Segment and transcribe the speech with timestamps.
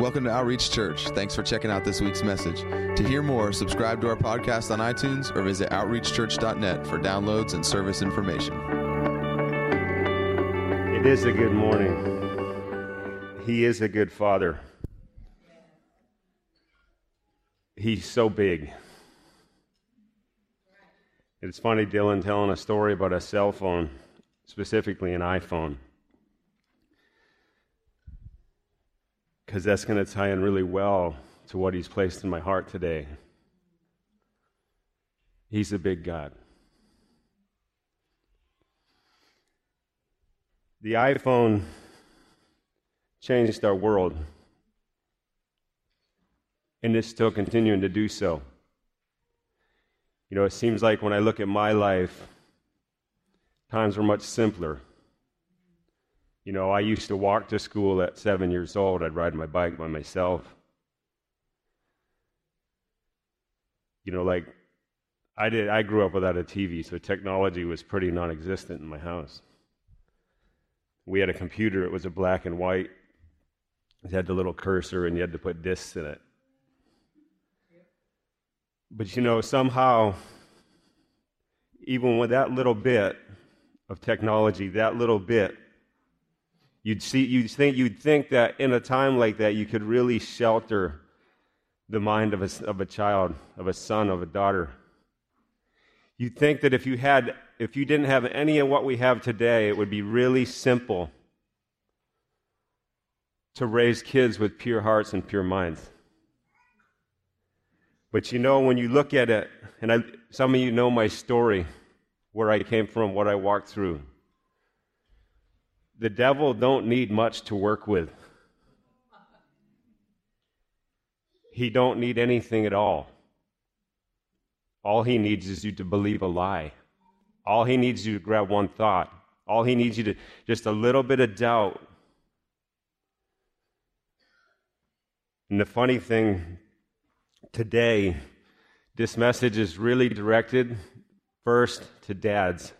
[0.00, 1.08] Welcome to Outreach Church.
[1.08, 2.62] Thanks for checking out this week's message.
[2.62, 7.64] To hear more, subscribe to our podcast on iTunes or visit outreachchurch.net for downloads and
[7.64, 8.54] service information.
[10.94, 13.42] It is a good morning.
[13.44, 14.58] He is a good father.
[17.76, 18.72] He's so big.
[21.42, 23.90] It's funny, Dylan telling a story about a cell phone,
[24.46, 25.76] specifically an iPhone.
[29.50, 31.16] Because that's going to tie in really well
[31.48, 33.08] to what He's placed in my heart today.
[35.48, 36.30] He's a big God.
[40.82, 41.62] The iPhone
[43.20, 44.14] changed our world,
[46.84, 48.40] and it's still continuing to do so.
[50.28, 52.28] You know, it seems like when I look at my life,
[53.68, 54.80] times were much simpler.
[56.44, 59.02] You know, I used to walk to school at seven years old.
[59.02, 60.42] I'd ride my bike by myself.
[64.04, 64.46] You know, like
[65.36, 68.86] I did, I grew up without a TV, so technology was pretty non existent in
[68.86, 69.42] my house.
[71.06, 72.90] We had a computer, it was a black and white.
[74.02, 76.20] It had the little cursor, and you had to put discs in it.
[78.90, 80.14] But you know, somehow,
[81.84, 83.16] even with that little bit
[83.90, 85.56] of technology, that little bit
[86.82, 90.18] You'd see, you'd think, you'd think that in a time like that, you could really
[90.18, 91.00] shelter
[91.88, 94.70] the mind of a, of a child, of a son, of a daughter.
[96.16, 99.20] You'd think that if you had, if you didn't have any of what we have
[99.20, 101.10] today, it would be really simple
[103.56, 105.90] to raise kids with pure hearts and pure minds.
[108.12, 109.50] But you know, when you look at it,
[109.82, 109.98] and I,
[110.30, 111.66] some of you know my story,
[112.32, 114.00] where I came from, what I walked through
[116.00, 118.10] the devil don't need much to work with.
[121.52, 123.06] He don't need anything at all.
[124.82, 126.72] All he needs is you to believe a lie.
[127.46, 129.12] All he needs you to grab one thought.
[129.46, 130.14] All he needs you to
[130.46, 131.82] just a little bit of doubt.
[135.50, 136.58] And the funny thing
[137.52, 138.16] today,
[138.94, 140.78] this message is really directed
[141.44, 142.72] first to dads.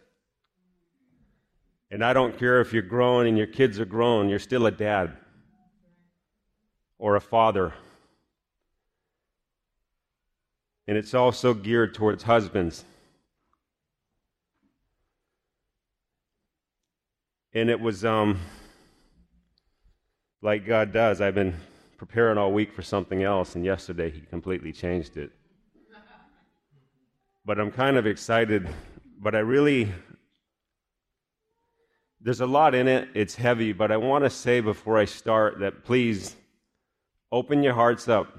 [1.91, 4.71] And I don't care if you're grown and your kids are grown, you're still a
[4.71, 5.17] dad
[6.99, 7.73] or a father.
[10.87, 12.85] And it's also geared towards husbands.
[17.53, 18.39] And it was um,
[20.43, 21.21] like God does.
[21.21, 21.57] I've been
[21.97, 25.33] preparing all week for something else, and yesterday He completely changed it.
[27.45, 28.69] But I'm kind of excited,
[29.19, 29.93] but I really
[32.21, 33.09] there's a lot in it.
[33.15, 36.37] It's heavy, but I want to say before I start that please
[37.33, 38.37] open your hearts up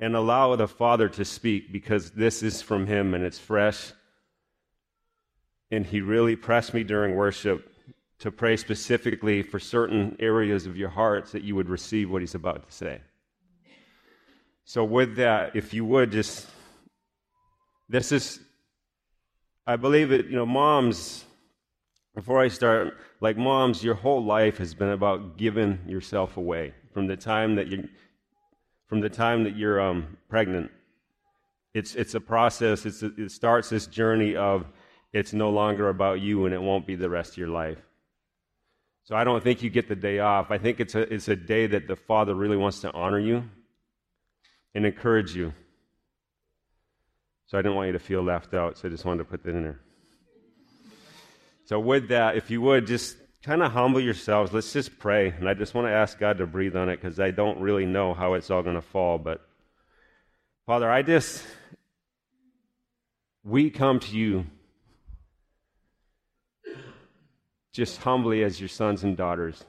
[0.00, 3.92] and allow the Father to speak because this is from Him and it's fresh.
[5.70, 7.72] And He really pressed me during worship
[8.18, 12.34] to pray specifically for certain areas of your hearts that you would receive what He's
[12.34, 13.00] about to say.
[14.64, 16.46] So, with that, if you would just,
[17.88, 18.38] this is,
[19.66, 21.24] I believe it, you know, moms
[22.18, 27.06] before I start, like moms, your whole life has been about giving yourself away from
[27.06, 27.88] the time that you,
[28.88, 30.68] from the time that you're um, pregnant.
[31.74, 32.86] It's it's a process.
[32.86, 34.66] It's a, it starts this journey of
[35.12, 37.78] it's no longer about you, and it won't be the rest of your life.
[39.04, 40.50] So I don't think you get the day off.
[40.50, 43.44] I think it's a it's a day that the Father really wants to honor you
[44.74, 45.54] and encourage you.
[47.46, 48.76] So I didn't want you to feel left out.
[48.76, 49.80] So I just wanted to put that in there.
[51.68, 55.28] So, with that, if you would just kind of humble yourselves, let's just pray.
[55.28, 57.84] And I just want to ask God to breathe on it because I don't really
[57.84, 59.18] know how it's all going to fall.
[59.18, 59.46] But,
[60.64, 61.44] Father, I just,
[63.44, 64.46] we come to you
[67.74, 69.62] just humbly as your sons and daughters.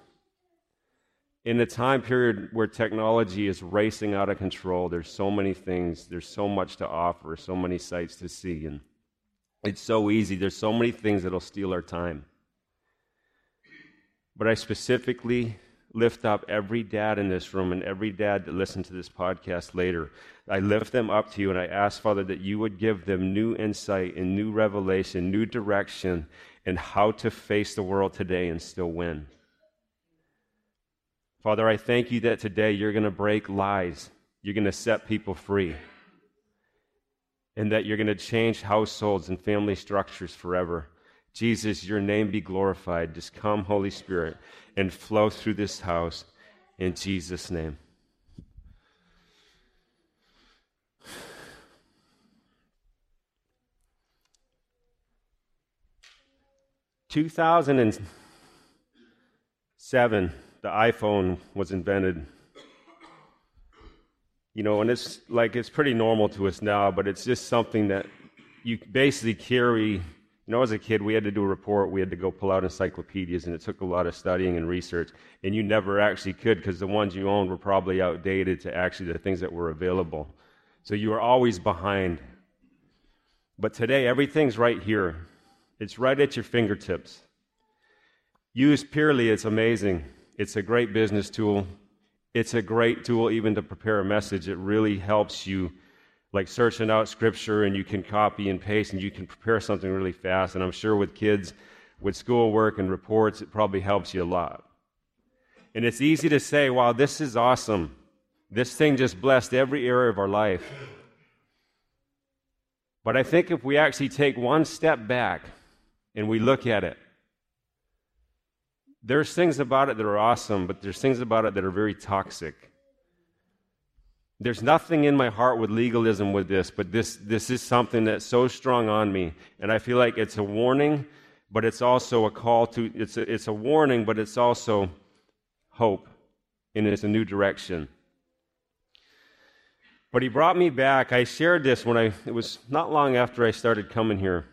[1.43, 6.07] In a time period where technology is racing out of control, there's so many things,
[6.07, 8.67] there's so much to offer, so many sights to see.
[8.67, 8.79] And
[9.63, 10.35] it's so easy.
[10.35, 12.25] There's so many things that'll steal our time.
[14.35, 15.57] But I specifically
[15.93, 19.75] lift up every dad in this room and every dad that listens to this podcast
[19.75, 20.11] later.
[20.47, 23.33] I lift them up to you and I ask, Father, that you would give them
[23.33, 26.27] new insight and new revelation, new direction
[26.65, 29.27] and how to face the world today and still win.
[31.41, 34.09] Father, I thank you that today you're going to break lies,
[34.41, 35.75] you're going to set people free
[37.57, 40.87] and that you're going to change households and family structures forever.
[41.33, 43.13] Jesus, your name be glorified.
[43.13, 44.37] Just come, Holy Spirit,
[44.77, 46.25] and flow through this house
[46.77, 47.77] in Jesus' name.
[57.09, 57.99] Two thousand and
[59.77, 60.31] seven,
[60.61, 62.25] the iPhone was invented.
[64.59, 67.87] You know, and it's like it's pretty normal to us now, but it's just something
[67.87, 68.05] that
[68.63, 69.91] you basically carry.
[69.91, 70.01] You
[70.47, 72.51] know, as a kid, we had to do a report, we had to go pull
[72.51, 75.11] out encyclopedias, and it took a lot of studying and research.
[75.45, 79.13] And you never actually could because the ones you owned were probably outdated to actually
[79.13, 80.27] the things that were available.
[80.83, 82.19] So you were always behind.
[83.57, 85.25] But today, everything's right here,
[85.79, 87.21] it's right at your fingertips.
[88.53, 90.03] Used purely, it's amazing.
[90.37, 91.65] It's a great business tool.
[92.33, 94.47] It's a great tool even to prepare a message.
[94.47, 95.71] It really helps you,
[96.31, 99.91] like searching out scripture, and you can copy and paste, and you can prepare something
[99.91, 100.55] really fast.
[100.55, 101.53] And I'm sure with kids,
[101.99, 104.63] with schoolwork and reports, it probably helps you a lot.
[105.73, 107.95] And it's easy to say, wow, this is awesome.
[108.51, 110.63] This thing just blessed every area of our life.
[113.03, 115.41] But I think if we actually take one step back
[116.15, 116.97] and we look at it,
[119.03, 121.95] there's things about it that are awesome, but there's things about it that are very
[121.95, 122.69] toxic.
[124.41, 128.25] There's nothing in my heart with legalism with this, but this, this is something that's
[128.25, 129.33] so strong on me.
[129.59, 131.05] And I feel like it's a warning,
[131.51, 134.89] but it's also a call to, it's a, it's a warning, but it's also
[135.69, 136.07] hope.
[136.75, 137.89] And it's a new direction.
[140.11, 141.11] But he brought me back.
[141.11, 144.45] I shared this when I, it was not long after I started coming here.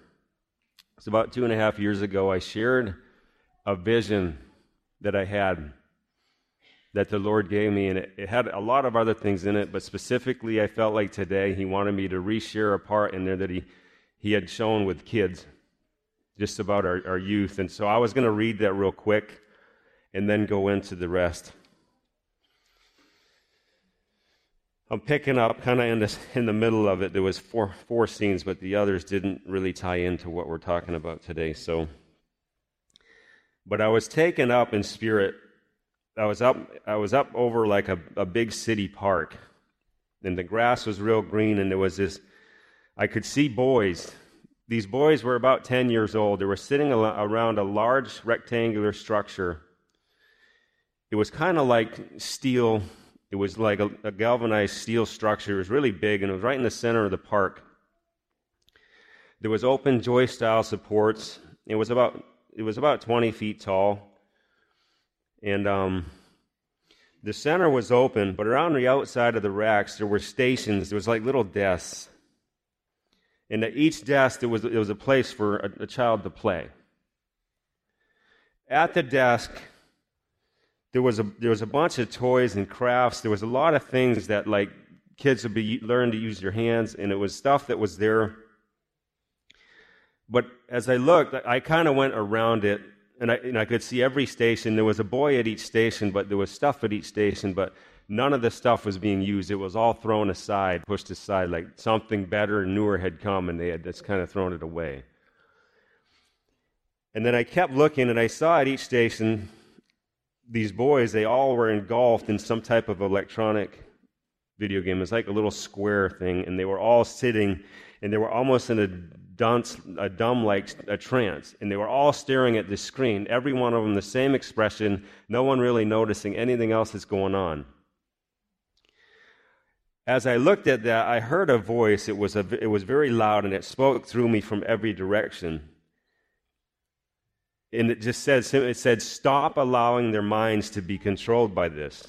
[0.97, 2.33] It's about two and a half years ago.
[2.33, 2.97] I shared
[3.67, 4.39] a vision
[5.01, 5.73] that I had
[6.95, 9.55] that the Lord gave me, and it, it, had a lot of other things in
[9.55, 13.27] it, but specifically, I felt like today He wanted me to reshare a part in
[13.27, 13.65] there that He,
[14.19, 15.45] he had shown with kids,
[16.39, 17.59] just about our, our youth.
[17.59, 19.43] And so I was going to read that real quick
[20.15, 21.53] and then go into the rest.
[24.89, 27.13] I'm picking up kind of in, this, in the middle of it.
[27.13, 30.95] There was four, four scenes, but the others didn't really tie into what we're talking
[30.95, 31.53] about today.
[31.53, 31.89] So
[33.67, 35.35] but I was taken up in spirit.
[36.17, 39.37] I was up, I was up over like a, a big city park,
[40.23, 42.21] and the grass was real green, and there was this.
[42.97, 44.13] I could see boys.
[44.69, 46.41] These boys were about 10 years old.
[46.41, 49.63] They were sitting around a large rectangular structure.
[51.11, 52.83] It was kind of like steel.
[53.31, 55.55] It was like a, a galvanized steel structure.
[55.55, 57.63] It was really big, and it was right in the center of the park.
[59.41, 61.39] There was open joist style supports.
[61.67, 62.25] It was about
[62.57, 64.01] it was about 20 feet tall.
[65.43, 66.07] And um,
[67.23, 70.89] the center was open, but around the outside of the racks, there were stations.
[70.89, 72.09] There was like little desks.
[73.51, 76.31] And at each desk, there was, there was a place for a, a child to
[76.31, 76.69] play.
[78.69, 79.53] At the desk,
[80.93, 83.21] there was, a, there was a bunch of toys and crafts.
[83.21, 84.71] There was a lot of things that like
[85.19, 88.35] kids would be learn to use their hands, and it was stuff that was there
[90.29, 92.81] but as I looked, I kind of went around it,
[93.21, 94.75] and I, and I could see every station.
[94.75, 97.75] There was a boy at each station, but there was stuff at each station, but
[98.09, 99.51] none of the stuff was being used.
[99.51, 103.61] It was all thrown aside, pushed aside, like something better and newer had come, and
[103.61, 105.05] they had just kind of thrown it away.
[107.15, 109.49] And then I kept looking, and I saw at each station
[110.49, 113.85] these boys, they all were engulfed in some type of electronic
[114.59, 114.99] video game.
[114.99, 117.63] It was like a little square thing, and they were all sitting,
[118.03, 118.89] and they were almost in a
[119.37, 121.55] dunce, a dumb like a trance.
[121.61, 125.05] And they were all staring at the screen, every one of them the same expression,
[125.29, 127.65] no one really noticing anything else that's going on.
[130.07, 132.09] As I looked at that, I heard a voice.
[132.09, 135.69] It was, a, it was very loud and it spoke through me from every direction.
[137.73, 142.05] And it just said, it said, stop allowing their minds to be controlled by this.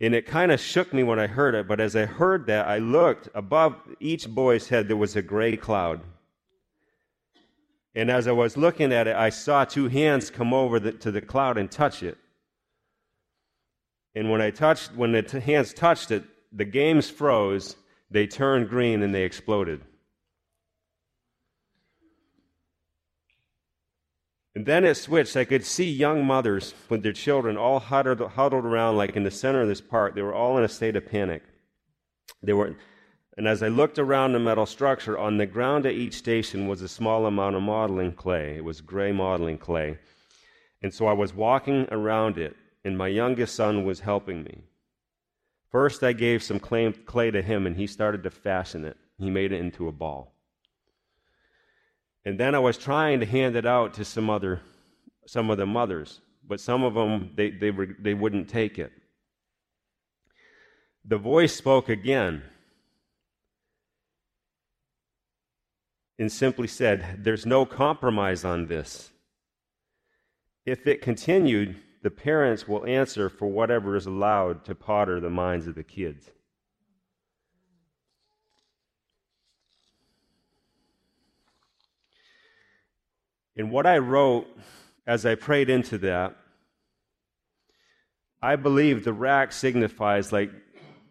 [0.00, 2.68] And it kind of shook me when I heard it, but as I heard that,
[2.68, 6.02] I looked above each boy's head, there was a gray cloud.
[7.94, 11.10] And as I was looking at it, I saw two hands come over the, to
[11.10, 12.16] the cloud and touch it.
[14.14, 17.76] And when I touched, when the t- hands touched it, the games froze,
[18.10, 19.80] they turned green, and they exploded.
[24.58, 25.36] And then it switched.
[25.36, 29.30] I could see young mothers with their children all huddled, huddled around, like in the
[29.30, 30.16] center of this park.
[30.16, 31.44] They were all in a state of panic.
[32.42, 32.74] They were,
[33.36, 36.82] and as I looked around the metal structure, on the ground at each station was
[36.82, 38.56] a small amount of modeling clay.
[38.56, 39.96] It was gray modeling clay.
[40.82, 44.64] And so I was walking around it, and my youngest son was helping me.
[45.70, 48.96] First, I gave some clay, clay to him, and he started to fashion it.
[49.18, 50.34] He made it into a ball.
[52.28, 54.60] And then I was trying to hand it out to some other
[55.26, 58.92] some of the mothers, but some of them, they, they, were, they wouldn't take it.
[61.06, 62.42] The voice spoke again
[66.18, 69.10] and simply said, There's no compromise on this.
[70.66, 75.66] If it continued, the parents will answer for whatever is allowed to potter the minds
[75.66, 76.28] of the kids.
[83.58, 84.46] And what I wrote
[85.06, 86.36] as I prayed into that,
[88.40, 90.52] I believe the rack signifies like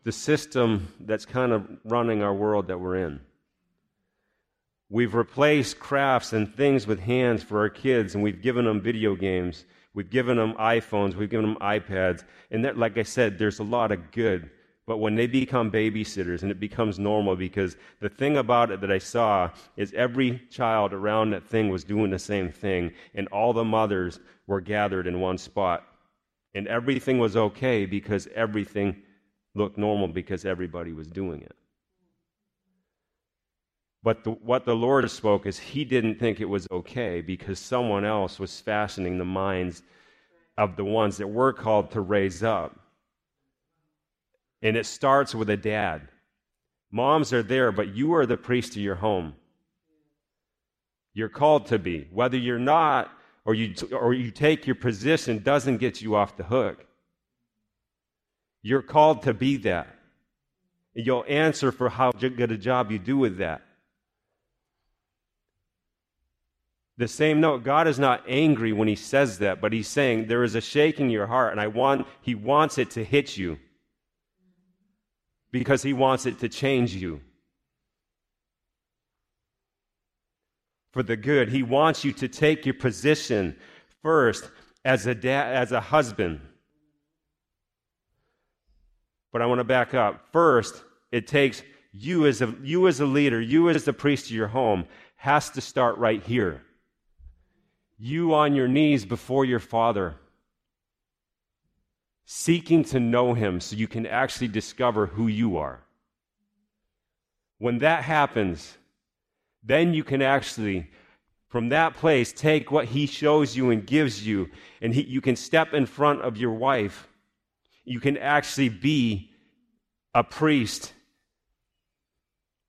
[0.06, 3.20] the system that's kind of running our world that we're in.
[4.90, 9.16] We've replaced crafts and things with hands for our kids, and we've given them video
[9.16, 9.66] games.
[9.94, 11.16] We've given them iPhones.
[11.16, 12.24] We've given them iPads.
[12.52, 14.50] And that, like I said, there's a lot of good.
[14.88, 18.92] But when they become babysitters and it becomes normal, because the thing about it that
[18.92, 23.52] I saw is every child around that thing was doing the same thing, and all
[23.52, 25.86] the mothers were gathered in one spot.
[26.56, 29.04] And everything was okay because everything
[29.54, 31.56] looked normal because everybody was doing it.
[34.04, 38.06] But the, what the Lord spoke is he didn't think it was okay because someone
[38.06, 39.84] else was fashioning the minds
[40.58, 42.80] of the ones that we're called to raise up.
[44.62, 46.08] And it starts with a dad.
[46.92, 49.36] Moms are there, but you are the priest of your home.
[51.14, 52.08] You're called to be.
[52.12, 53.12] Whether you're not
[53.46, 56.86] or you, or you take your position doesn't get you off the hook.
[58.62, 59.88] You're called to be that.
[60.96, 63.62] And you'll answer for how good a job you do with that.
[66.98, 70.44] the same note god is not angry when he says that but he's saying there
[70.44, 73.58] is a shaking in your heart and i want he wants it to hit you
[75.60, 77.22] because he wants it to change you.
[80.92, 83.56] For the good he wants you to take your position
[84.02, 84.50] first
[84.84, 86.42] as a dad as a husband.
[89.32, 90.32] But i want to back up.
[90.32, 91.62] First it takes
[91.92, 94.86] you as a you as a leader you as the priest of your home
[95.18, 96.62] has to start right here.
[97.98, 100.16] You on your knees before your Father,
[102.30, 105.80] seeking to know Him so you can actually discover who you are.
[107.58, 108.78] When that happens,
[109.64, 110.90] then you can actually,
[111.48, 114.50] from that place, take what He shows you and gives you,
[114.82, 117.08] and he, you can step in front of your wife.
[117.86, 119.32] You can actually be
[120.14, 120.92] a priest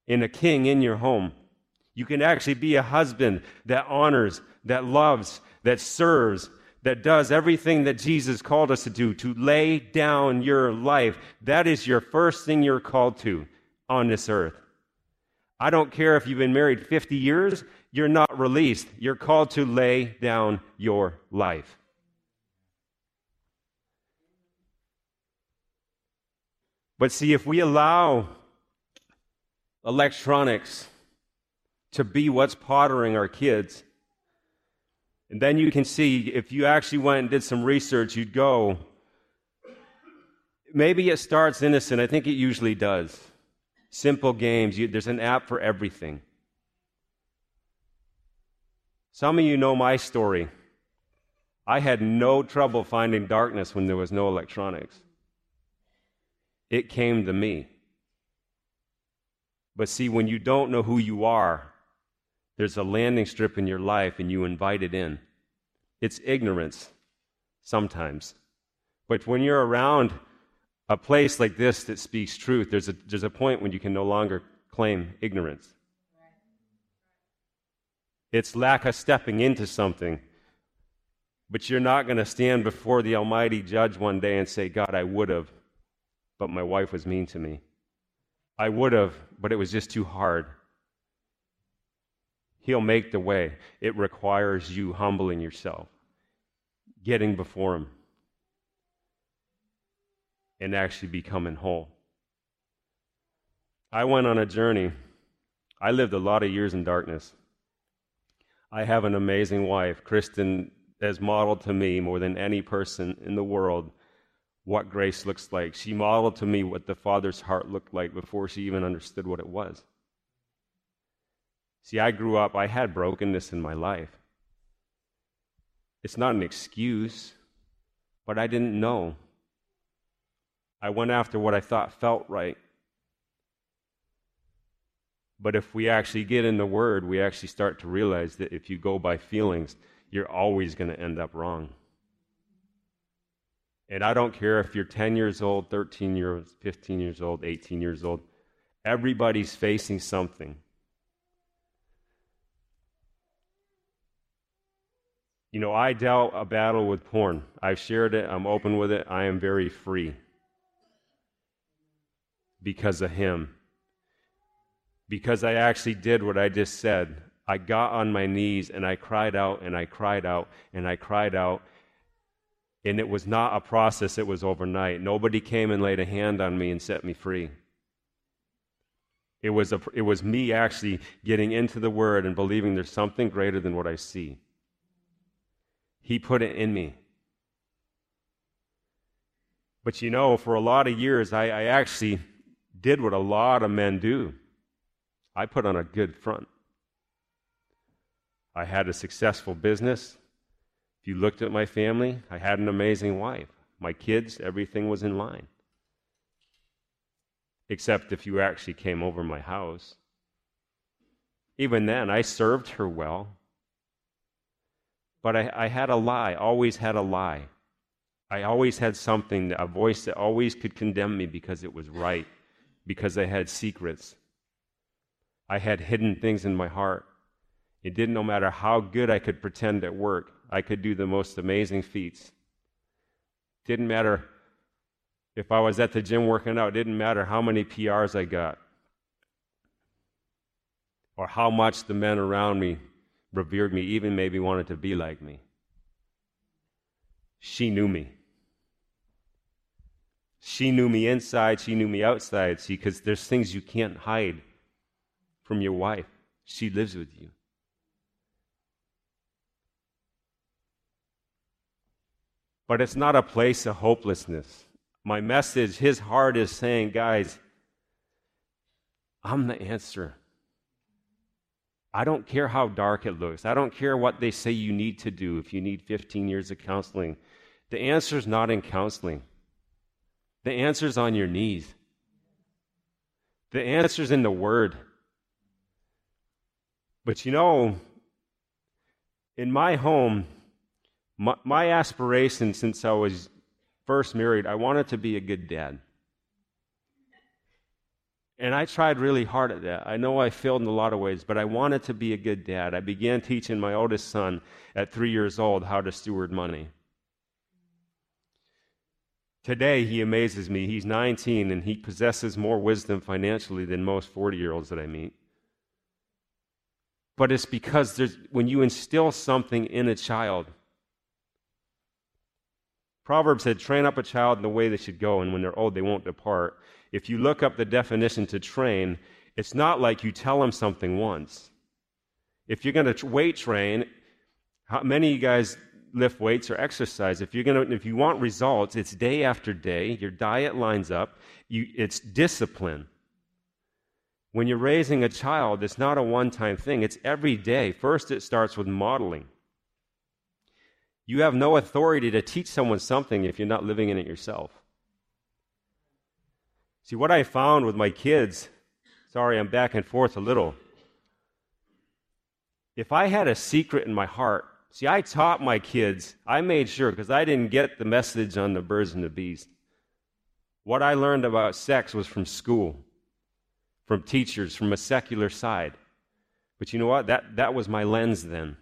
[0.06, 1.32] and a king in your home.
[1.96, 6.48] You can actually be a husband that honors that loves, that serves,
[6.82, 11.16] that does everything that Jesus called us to do, to lay down your life.
[11.42, 13.46] That is your first thing you're called to
[13.88, 14.54] on this earth.
[15.60, 18.86] I don't care if you've been married 50 years, you're not released.
[18.98, 21.76] You're called to lay down your life.
[26.98, 28.28] But see, if we allow
[29.84, 30.88] electronics
[31.92, 33.82] to be what's pottering our kids,
[35.30, 38.78] and then you can see if you actually went and did some research, you'd go,
[40.72, 42.00] maybe it starts innocent.
[42.00, 43.20] I think it usually does.
[43.90, 46.20] Simple games, you, there's an app for everything.
[49.12, 50.48] Some of you know my story.
[51.66, 55.00] I had no trouble finding darkness when there was no electronics.
[56.70, 57.66] It came to me.
[59.76, 61.67] But see, when you don't know who you are,
[62.58, 65.18] there's a landing strip in your life and you invite it in.
[66.00, 66.90] It's ignorance
[67.62, 68.34] sometimes.
[69.08, 70.12] But when you're around
[70.88, 73.94] a place like this that speaks truth, there's a, there's a point when you can
[73.94, 75.72] no longer claim ignorance.
[78.32, 80.18] It's lack of stepping into something.
[81.50, 84.94] But you're not going to stand before the Almighty Judge one day and say, God,
[84.94, 85.50] I would have,
[86.38, 87.60] but my wife was mean to me.
[88.58, 90.46] I would have, but it was just too hard.
[92.68, 93.54] He'll make the way.
[93.80, 95.88] It requires you humbling yourself,
[97.02, 97.86] getting before Him,
[100.60, 101.88] and actually becoming whole.
[103.90, 104.92] I went on a journey.
[105.80, 107.32] I lived a lot of years in darkness.
[108.70, 110.04] I have an amazing wife.
[110.04, 110.70] Kristen
[111.00, 113.90] has modeled to me more than any person in the world
[114.64, 115.74] what grace looks like.
[115.74, 119.40] She modeled to me what the Father's heart looked like before she even understood what
[119.40, 119.84] it was.
[121.82, 124.10] See, I grew up, I had brokenness in my life.
[126.02, 127.32] It's not an excuse,
[128.26, 129.16] but I didn't know.
[130.80, 132.56] I went after what I thought felt right.
[135.40, 138.68] But if we actually get in the Word, we actually start to realize that if
[138.68, 139.76] you go by feelings,
[140.10, 141.68] you're always going to end up wrong.
[143.88, 147.80] And I don't care if you're 10 years old, 13 years, 15 years old, 18
[147.80, 148.20] years old,
[148.84, 150.56] everybody's facing something.
[155.50, 157.42] You know, I dealt a battle with porn.
[157.62, 160.14] I've shared it, I'm open with it, I am very free
[162.62, 163.54] because of him.
[165.08, 167.22] Because I actually did what I just said.
[167.46, 170.96] I got on my knees and I cried out and I cried out and I
[170.96, 171.62] cried out.
[172.84, 175.00] And it was not a process, it was overnight.
[175.00, 177.50] Nobody came and laid a hand on me and set me free.
[179.42, 183.30] It was, a, it was me actually getting into the Word and believing there's something
[183.30, 184.36] greater than what I see.
[186.08, 186.94] He put it in me.
[189.84, 192.18] But you know, for a lot of years, I, I actually
[192.80, 194.32] did what a lot of men do.
[195.36, 196.48] I put on a good front.
[198.56, 200.16] I had a successful business.
[201.02, 203.50] If you looked at my family, I had an amazing wife.
[203.78, 205.46] My kids, everything was in line.
[207.68, 209.96] Except if you actually came over my house.
[211.58, 213.37] Even then, I served her well.
[215.28, 217.48] But I, I had a lie, always had a lie.
[218.30, 222.26] I always had something, a voice that always could condemn me because it was right
[222.86, 224.14] because I had secrets.
[225.46, 227.04] I had hidden things in my heart.
[227.82, 231.06] It didn't no matter how good I could pretend at work, I could do the
[231.06, 232.32] most amazing feats.
[233.66, 234.24] Didn't matter
[235.36, 238.56] if I was at the gym working out, didn't matter how many PRs I got
[241.18, 242.78] or how much the men around me
[243.32, 245.40] revered me, even maybe wanted to be like me.
[247.38, 248.10] She knew me.
[250.40, 252.60] She knew me inside, she knew me outside.
[252.60, 254.40] See, because there's things you can't hide
[255.42, 256.06] from your wife.
[256.44, 257.30] She lives with you.
[262.66, 264.64] But it's not a place of hopelessness.
[265.04, 267.38] My message, his heart is saying, guys,
[269.24, 270.16] I'm the answer.
[271.98, 273.44] I don't care how dark it looks.
[273.44, 276.52] I don't care what they say you need to do if you need 15 years
[276.52, 277.16] of counseling.
[277.70, 279.24] The answer is not in counseling.
[280.44, 281.74] The answer's on your knees.
[283.50, 284.76] The answer's in the Word.
[287.04, 287.74] But you know,
[289.36, 290.24] in my home,
[291.16, 293.28] my, my, aspiration since I was
[293.88, 295.80] first married, I wanted to be a good dad.
[298.38, 299.86] And I tried really hard at that.
[299.86, 302.16] I know I failed in a lot of ways, but I wanted to be a
[302.16, 302.72] good dad.
[302.72, 304.40] I began teaching my oldest son
[304.76, 306.68] at three years old how to steward money.
[309.42, 310.66] Today, he amazes me.
[310.66, 314.86] He's 19 and he possesses more wisdom financially than most 40 year olds that I
[314.86, 315.14] meet.
[317.16, 320.46] But it's because there's, when you instill something in a child,
[323.04, 325.58] Proverbs said, train up a child in the way they should go, and when they're
[325.58, 326.58] old, they won't depart.
[326.92, 328.98] If you look up the definition to train,
[329.36, 331.50] it's not like you tell them something once.
[332.46, 333.84] If you're going to weight train,
[334.64, 335.56] how many of you guys
[335.94, 339.52] lift weights or exercise, if you're going to, if you want results, it's day after
[339.52, 339.98] day.
[340.00, 341.18] Your diet lines up.
[341.48, 342.86] You, it's discipline.
[344.32, 346.82] When you're raising a child, it's not a one-time thing.
[346.82, 347.72] It's every day.
[347.72, 349.26] First, it starts with modeling.
[351.06, 354.57] You have no authority to teach someone something if you're not living in it yourself.
[356.88, 358.48] See, what I found with my kids,
[359.12, 360.54] sorry, I'm back and forth a little.
[362.76, 366.68] If I had a secret in my heart See, I taught my kids, I made
[366.68, 369.46] sure, because I didn't get the message on the birds and the bees.
[370.64, 372.76] What I learned about sex was from school,
[373.86, 375.72] from teachers, from a secular side.
[376.58, 377.06] But you know what?
[377.06, 378.56] That, that was my lens then.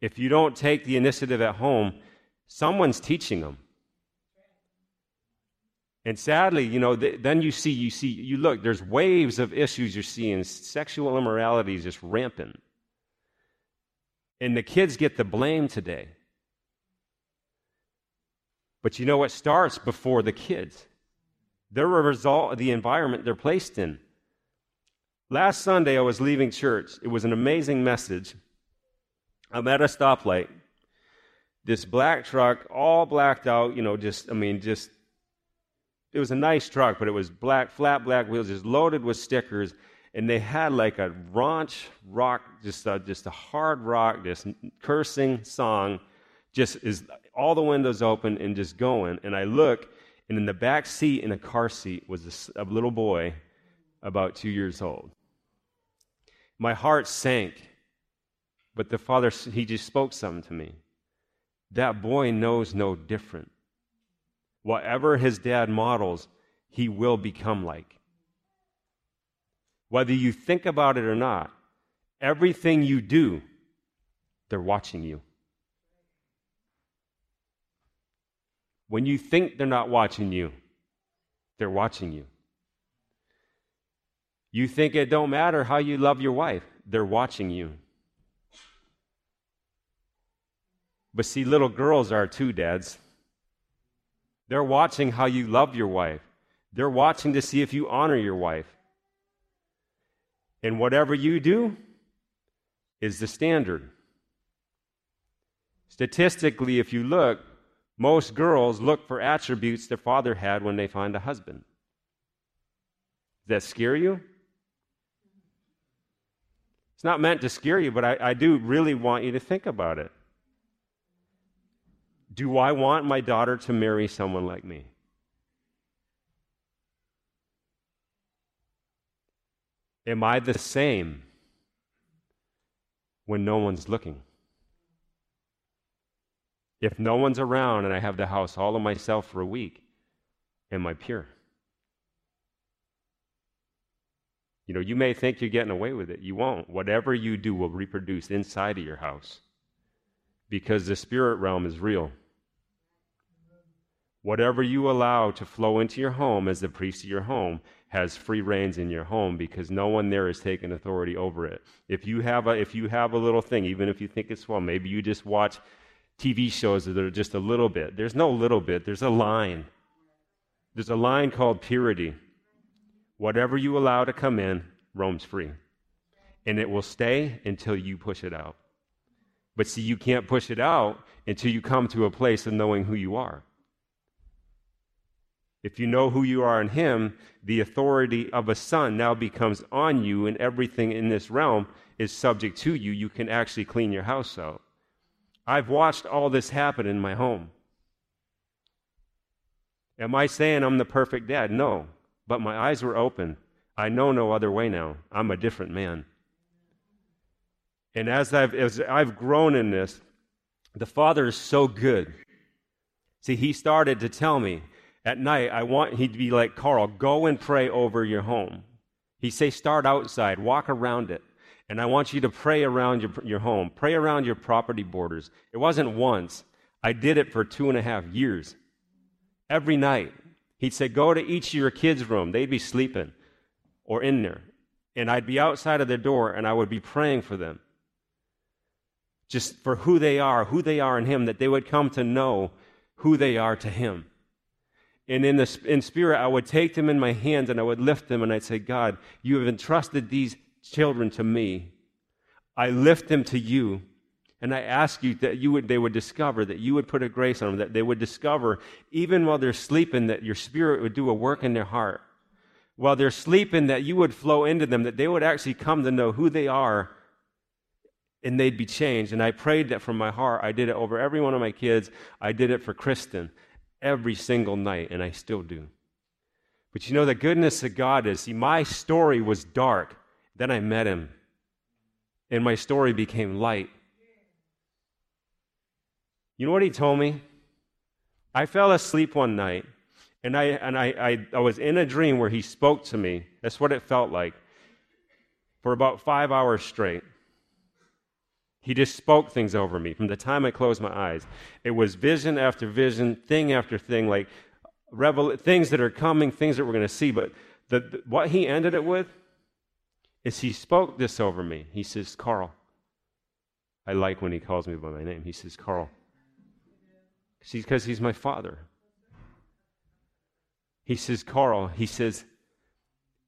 [0.00, 1.94] If you don't take the initiative at home,
[2.48, 3.58] someone's teaching them.
[6.04, 9.94] And sadly, you know, then you see, you see, you look, there's waves of issues
[9.94, 10.42] you're seeing.
[10.42, 12.60] Sexual immorality is just rampant.
[14.40, 16.08] And the kids get the blame today.
[18.82, 20.86] But you know what starts before the kids?
[21.70, 24.00] They're a result of the environment they're placed in.
[25.30, 26.90] Last Sunday, I was leaving church.
[27.00, 28.34] It was an amazing message.
[29.52, 30.48] I'm at a stoplight.
[31.64, 34.90] This black truck, all blacked out, you know, just, I mean, just,
[36.12, 39.16] it was a nice truck, but it was black, flat black wheels, just loaded with
[39.16, 39.74] stickers
[40.14, 44.46] and they had like a raunch rock, just a, just a hard rock, just
[44.82, 46.00] cursing song,
[46.52, 49.18] just is all the windows open and just going.
[49.22, 49.88] And I look,
[50.28, 53.34] and in the back seat in a car seat was a, a little boy
[54.02, 55.10] about two years old.
[56.58, 57.54] My heart sank,
[58.74, 60.74] but the father, he just spoke something to me.
[61.72, 63.51] that boy knows no different.
[64.62, 66.28] Whatever his dad models,
[66.68, 67.98] he will become like.
[69.88, 71.50] Whether you think about it or not,
[72.20, 73.42] everything you do,
[74.48, 75.20] they're watching you.
[78.88, 80.52] When you think they're not watching you,
[81.58, 82.26] they're watching you.
[84.50, 87.72] You think it don't matter how you love your wife, they're watching you.
[91.14, 92.98] But see, little girls are too, dads.
[94.52, 96.20] They're watching how you love your wife.
[96.74, 98.66] They're watching to see if you honor your wife.
[100.62, 101.78] And whatever you do
[103.00, 103.88] is the standard.
[105.88, 107.40] Statistically, if you look,
[107.96, 111.64] most girls look for attributes their father had when they find a husband.
[113.46, 114.20] Does that scare you?
[116.94, 119.64] It's not meant to scare you, but I, I do really want you to think
[119.64, 120.12] about it.
[122.32, 124.84] Do I want my daughter to marry someone like me?
[130.06, 131.22] Am I the same
[133.26, 134.20] when no one's looking?
[136.80, 139.82] If no one's around and I have the house all to myself for a week,
[140.72, 141.26] am I pure?
[144.66, 146.20] You know, you may think you're getting away with it.
[146.20, 146.68] You won't.
[146.70, 149.40] Whatever you do will reproduce inside of your house
[150.48, 152.10] because the spirit realm is real.
[154.22, 158.16] Whatever you allow to flow into your home as the priest of your home has
[158.16, 161.60] free reigns in your home because no one there is taking authority over it.
[161.88, 164.42] If you have a if you have a little thing, even if you think it's
[164.42, 165.58] small, maybe you just watch
[166.18, 167.96] TV shows that are just a little bit.
[167.96, 169.66] There's no little bit, there's a line.
[170.74, 172.14] There's a line called purity.
[173.18, 175.50] Whatever you allow to come in roams free.
[176.46, 178.56] And it will stay until you push it out.
[179.56, 182.84] But see, you can't push it out until you come to a place of knowing
[182.84, 183.44] who you are.
[185.62, 189.62] If you know who you are in Him, the authority of a son now becomes
[189.70, 192.90] on you, and everything in this realm is subject to you.
[192.90, 194.62] You can actually clean your house out.
[195.46, 197.50] I've watched all this happen in my home.
[199.98, 201.50] Am I saying I'm the perfect dad?
[201.50, 201.86] No.
[202.26, 203.36] But my eyes were open.
[203.76, 204.96] I know no other way now.
[205.10, 206.04] I'm a different man.
[207.94, 210.00] And as I've, as I've grown in this,
[210.74, 212.12] the Father is so good.
[213.20, 214.62] See, He started to tell me
[215.04, 218.64] at night, I want He'd be like, Carl, go and pray over your home.
[219.18, 221.22] He'd say, start outside, walk around it.
[221.68, 225.30] And I want you to pray around your, your home, pray around your property borders.
[225.52, 226.44] It wasn't once,
[226.82, 228.56] I did it for two and a half years.
[229.48, 230.12] Every night,
[230.58, 232.32] he'd say, Go to each of your kids' room.
[232.32, 233.12] They'd be sleeping
[233.84, 234.42] or in there.
[234.96, 237.60] And I'd be outside of their door and I would be praying for them.
[239.28, 242.04] Just for who they are, who they are in Him, that they would come to
[242.04, 242.50] know
[242.96, 244.06] who they are to Him.
[245.12, 247.78] And in, the, in spirit, I would take them in my hands and I would
[247.78, 251.72] lift them and I'd say, God, you have entrusted these children to me.
[252.56, 253.82] I lift them to you.
[254.40, 257.10] And I ask you that you would, they would discover, that you would put a
[257.10, 260.94] grace on them, that they would discover, even while they're sleeping, that your spirit would
[260.94, 262.00] do a work in their heart.
[262.76, 265.90] While they're sleeping, that you would flow into them, that they would actually come to
[265.90, 266.90] know who they are
[268.24, 269.12] and they'd be changed.
[269.12, 270.40] And I prayed that from my heart.
[270.42, 271.90] I did it over every one of my kids.
[272.18, 273.30] I did it for Kristen
[273.82, 275.68] every single night, and I still do.
[276.72, 279.96] But you know, the goodness of God is, see, my story was dark.
[280.36, 281.10] Then I met him,
[282.30, 283.68] and my story became light.
[286.38, 287.20] You know what he told me?
[288.34, 289.66] I fell asleep one night,
[290.24, 293.26] and I, and I, I, I was in a dream where he spoke to me.
[293.42, 294.32] That's what it felt like
[295.62, 297.02] for about five hours straight.
[298.62, 301.26] He just spoke things over me from the time I closed my eyes.
[301.64, 304.28] It was vision after vision, thing after thing, like
[304.92, 307.10] revel- things that are coming, things that we're going to see.
[307.10, 307.32] But
[307.68, 309.08] the, the, what he ended it with
[310.24, 311.66] is he spoke this over me.
[311.72, 312.52] He says, Carl.
[313.84, 315.22] I like when he calls me by my name.
[315.24, 315.90] He says, Carl.
[317.52, 318.58] Because he's my father.
[320.84, 322.24] He says, Carl, he says,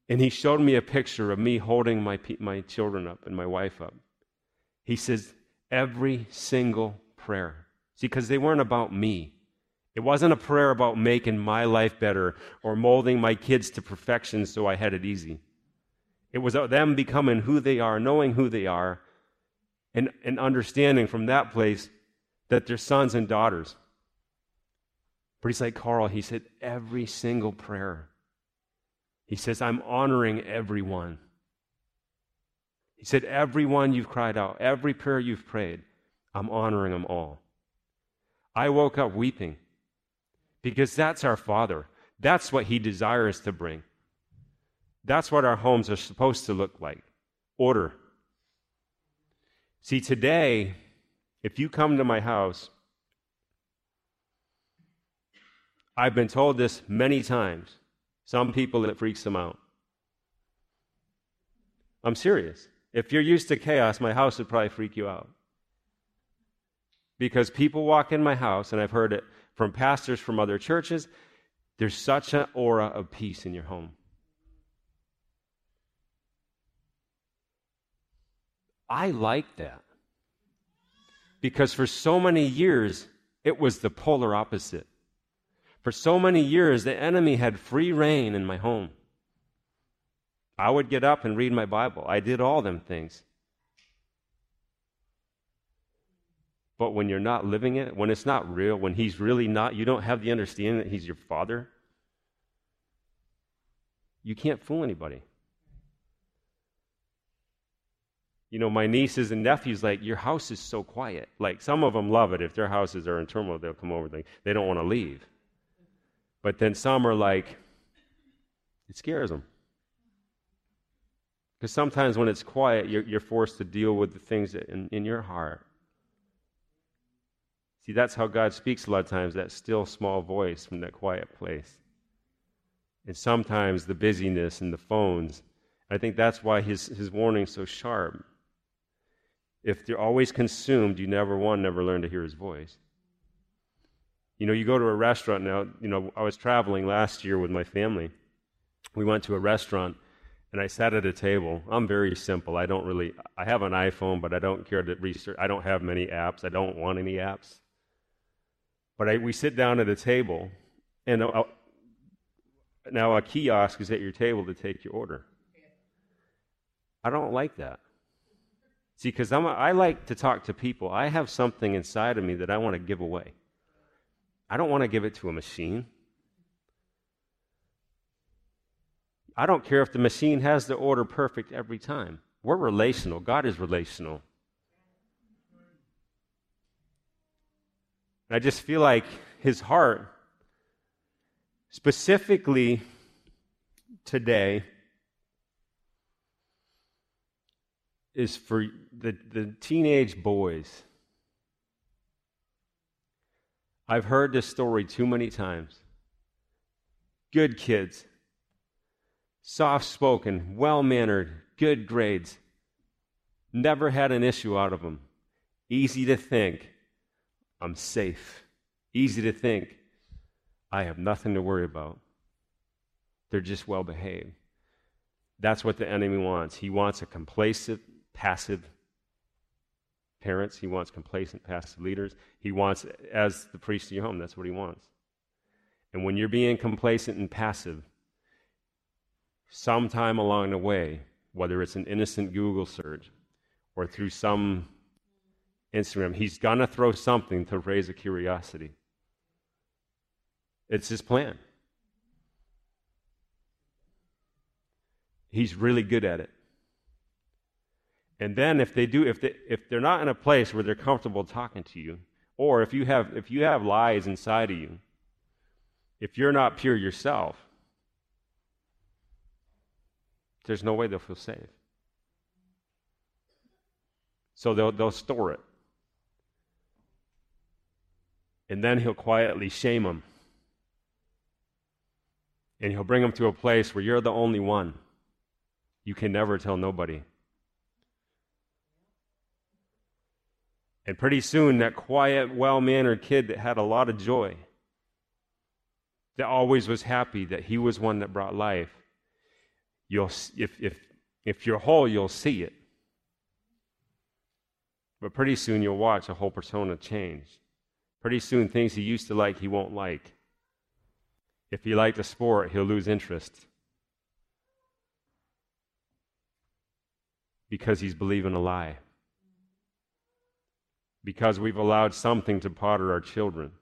[0.08, 3.46] and he showed me a picture of me holding my, my children up and my
[3.46, 3.94] wife up.
[4.84, 5.32] He says,
[5.70, 7.66] every single prayer.
[7.96, 9.32] See, because they weren't about me.
[9.94, 14.44] It wasn't a prayer about making my life better or molding my kids to perfection
[14.44, 15.40] so I had it easy.
[16.32, 19.00] It was them becoming who they are, knowing who they are,
[19.94, 21.88] and, and understanding from that place
[22.48, 23.76] that they're sons and daughters.
[25.40, 28.08] But he's like Carl, he said, every single prayer.
[29.26, 31.18] He says, I'm honoring everyone.
[33.04, 35.82] He said, Everyone you've cried out, every prayer you've prayed,
[36.34, 37.42] I'm honoring them all.
[38.56, 39.56] I woke up weeping
[40.62, 41.86] because that's our Father.
[42.18, 43.82] That's what He desires to bring.
[45.04, 47.02] That's what our homes are supposed to look like
[47.58, 47.92] order.
[49.82, 50.72] See, today,
[51.42, 52.70] if you come to my house,
[55.94, 57.76] I've been told this many times.
[58.24, 59.58] Some people, it freaks them out.
[62.02, 62.68] I'm serious.
[62.94, 65.28] If you're used to chaos, my house would probably freak you out.
[67.18, 71.08] Because people walk in my house, and I've heard it from pastors from other churches,
[71.76, 73.90] there's such an aura of peace in your home.
[78.88, 79.82] I like that.
[81.40, 83.08] Because for so many years,
[83.42, 84.86] it was the polar opposite.
[85.82, 88.90] For so many years, the enemy had free reign in my home.
[90.56, 92.04] I would get up and read my Bible.
[92.06, 93.22] I did all them things.
[96.78, 99.84] But when you're not living it, when it's not real, when he's really not, you
[99.84, 101.68] don't have the understanding that he's your father,
[104.22, 105.22] you can't fool anybody.
[108.50, 111.28] You know, my nieces and nephews, like, your house is so quiet.
[111.40, 112.40] Like, some of them love it.
[112.40, 114.08] If their houses are in turmoil, they'll come over.
[114.08, 115.26] They, they don't want to leave.
[116.42, 117.56] But then some are like,
[118.88, 119.42] it scares them.
[121.64, 125.02] Because sometimes when it's quiet, you're, you're, forced to deal with the things in, in
[125.02, 125.64] your heart.
[127.86, 130.92] See, that's how God speaks a lot of times, that still small voice from that
[130.92, 131.78] quiet place.
[133.06, 135.42] And sometimes the busyness and the phones.
[135.90, 138.22] I think that's why his, his warning's so sharp.
[139.62, 142.76] If you're always consumed, you never, one, never learn to hear his voice.
[144.36, 147.38] You know, you go to a restaurant now, you know, I was traveling last year
[147.38, 148.10] with my family.
[148.94, 149.96] We went to a restaurant
[150.54, 151.60] and I sat at a table.
[151.68, 152.56] I'm very simple.
[152.56, 155.36] I don't really, I have an iPhone, but I don't care to research.
[155.36, 156.44] I don't have many apps.
[156.44, 157.58] I don't want any apps.
[158.96, 160.52] But I, we sit down at a table,
[161.08, 161.24] and
[162.92, 165.26] now a kiosk is at your table to take your order.
[167.02, 167.80] I don't like that.
[168.94, 170.88] See, because I like to talk to people.
[170.88, 173.32] I have something inside of me that I want to give away.
[174.48, 175.86] I don't want to give it to a machine.
[179.36, 182.20] I don't care if the machine has the order perfect every time.
[182.42, 183.20] We're relational.
[183.20, 184.22] God is relational.
[188.30, 189.04] I just feel like
[189.40, 190.08] his heart,
[191.70, 192.80] specifically
[194.04, 194.64] today,
[198.14, 198.66] is for
[198.96, 200.82] the, the teenage boys.
[203.88, 205.80] I've heard this story too many times.
[207.32, 208.04] Good kids,
[209.46, 212.38] soft spoken, well mannered, good grades,
[213.52, 214.98] never had an issue out of them,
[215.68, 216.70] easy to think
[217.60, 218.44] I'm safe.
[218.92, 219.76] Easy to think,
[220.70, 221.98] I have nothing to worry about.
[223.30, 224.32] They're just well behaved.
[225.40, 226.56] That's what the enemy wants.
[226.56, 227.80] He wants a complacent,
[228.12, 228.68] passive
[230.20, 230.58] parents.
[230.58, 232.14] He wants complacent, passive leaders.
[232.38, 234.86] He wants, as the priest in your home, that's what he wants.
[235.92, 237.82] And when you're being complacent and passive,
[239.50, 241.00] sometime along the way,
[241.32, 243.10] whether it's an innocent Google search
[243.76, 244.68] or through some
[245.74, 246.14] Instagram.
[246.14, 248.70] He's going to throw something to raise a curiosity.
[250.68, 251.38] It's his plan.
[255.30, 256.30] He's really good at it.
[258.20, 260.76] And then if they do if they if they're not in a place where they're
[260.76, 261.98] comfortable talking to you,
[262.36, 264.78] or if you have if you have lies inside of you,
[266.00, 267.43] if you're not pure yourself,
[270.44, 271.38] there's no way they'll feel safe.
[274.34, 275.40] So they'll they'll store it.
[278.48, 280.02] And then he'll quietly shame them.
[282.60, 284.74] And he'll bring them to a place where you're the only one.
[285.84, 287.02] You can never tell nobody.
[290.86, 294.36] And pretty soon, that quiet, well mannered kid that had a lot of joy,
[296.16, 298.70] that always was happy that he was one that brought life,
[299.88, 300.76] you'll, if, if,
[301.24, 302.52] if you're whole, you'll see it.
[305.00, 307.26] But pretty soon, you'll watch a whole persona change.
[308.00, 310.12] Pretty soon, things he used to like, he won't like.
[311.50, 313.46] If he liked a sport, he'll lose interest.
[317.48, 318.78] Because he's believing a lie.
[321.04, 323.52] Because we've allowed something to potter our children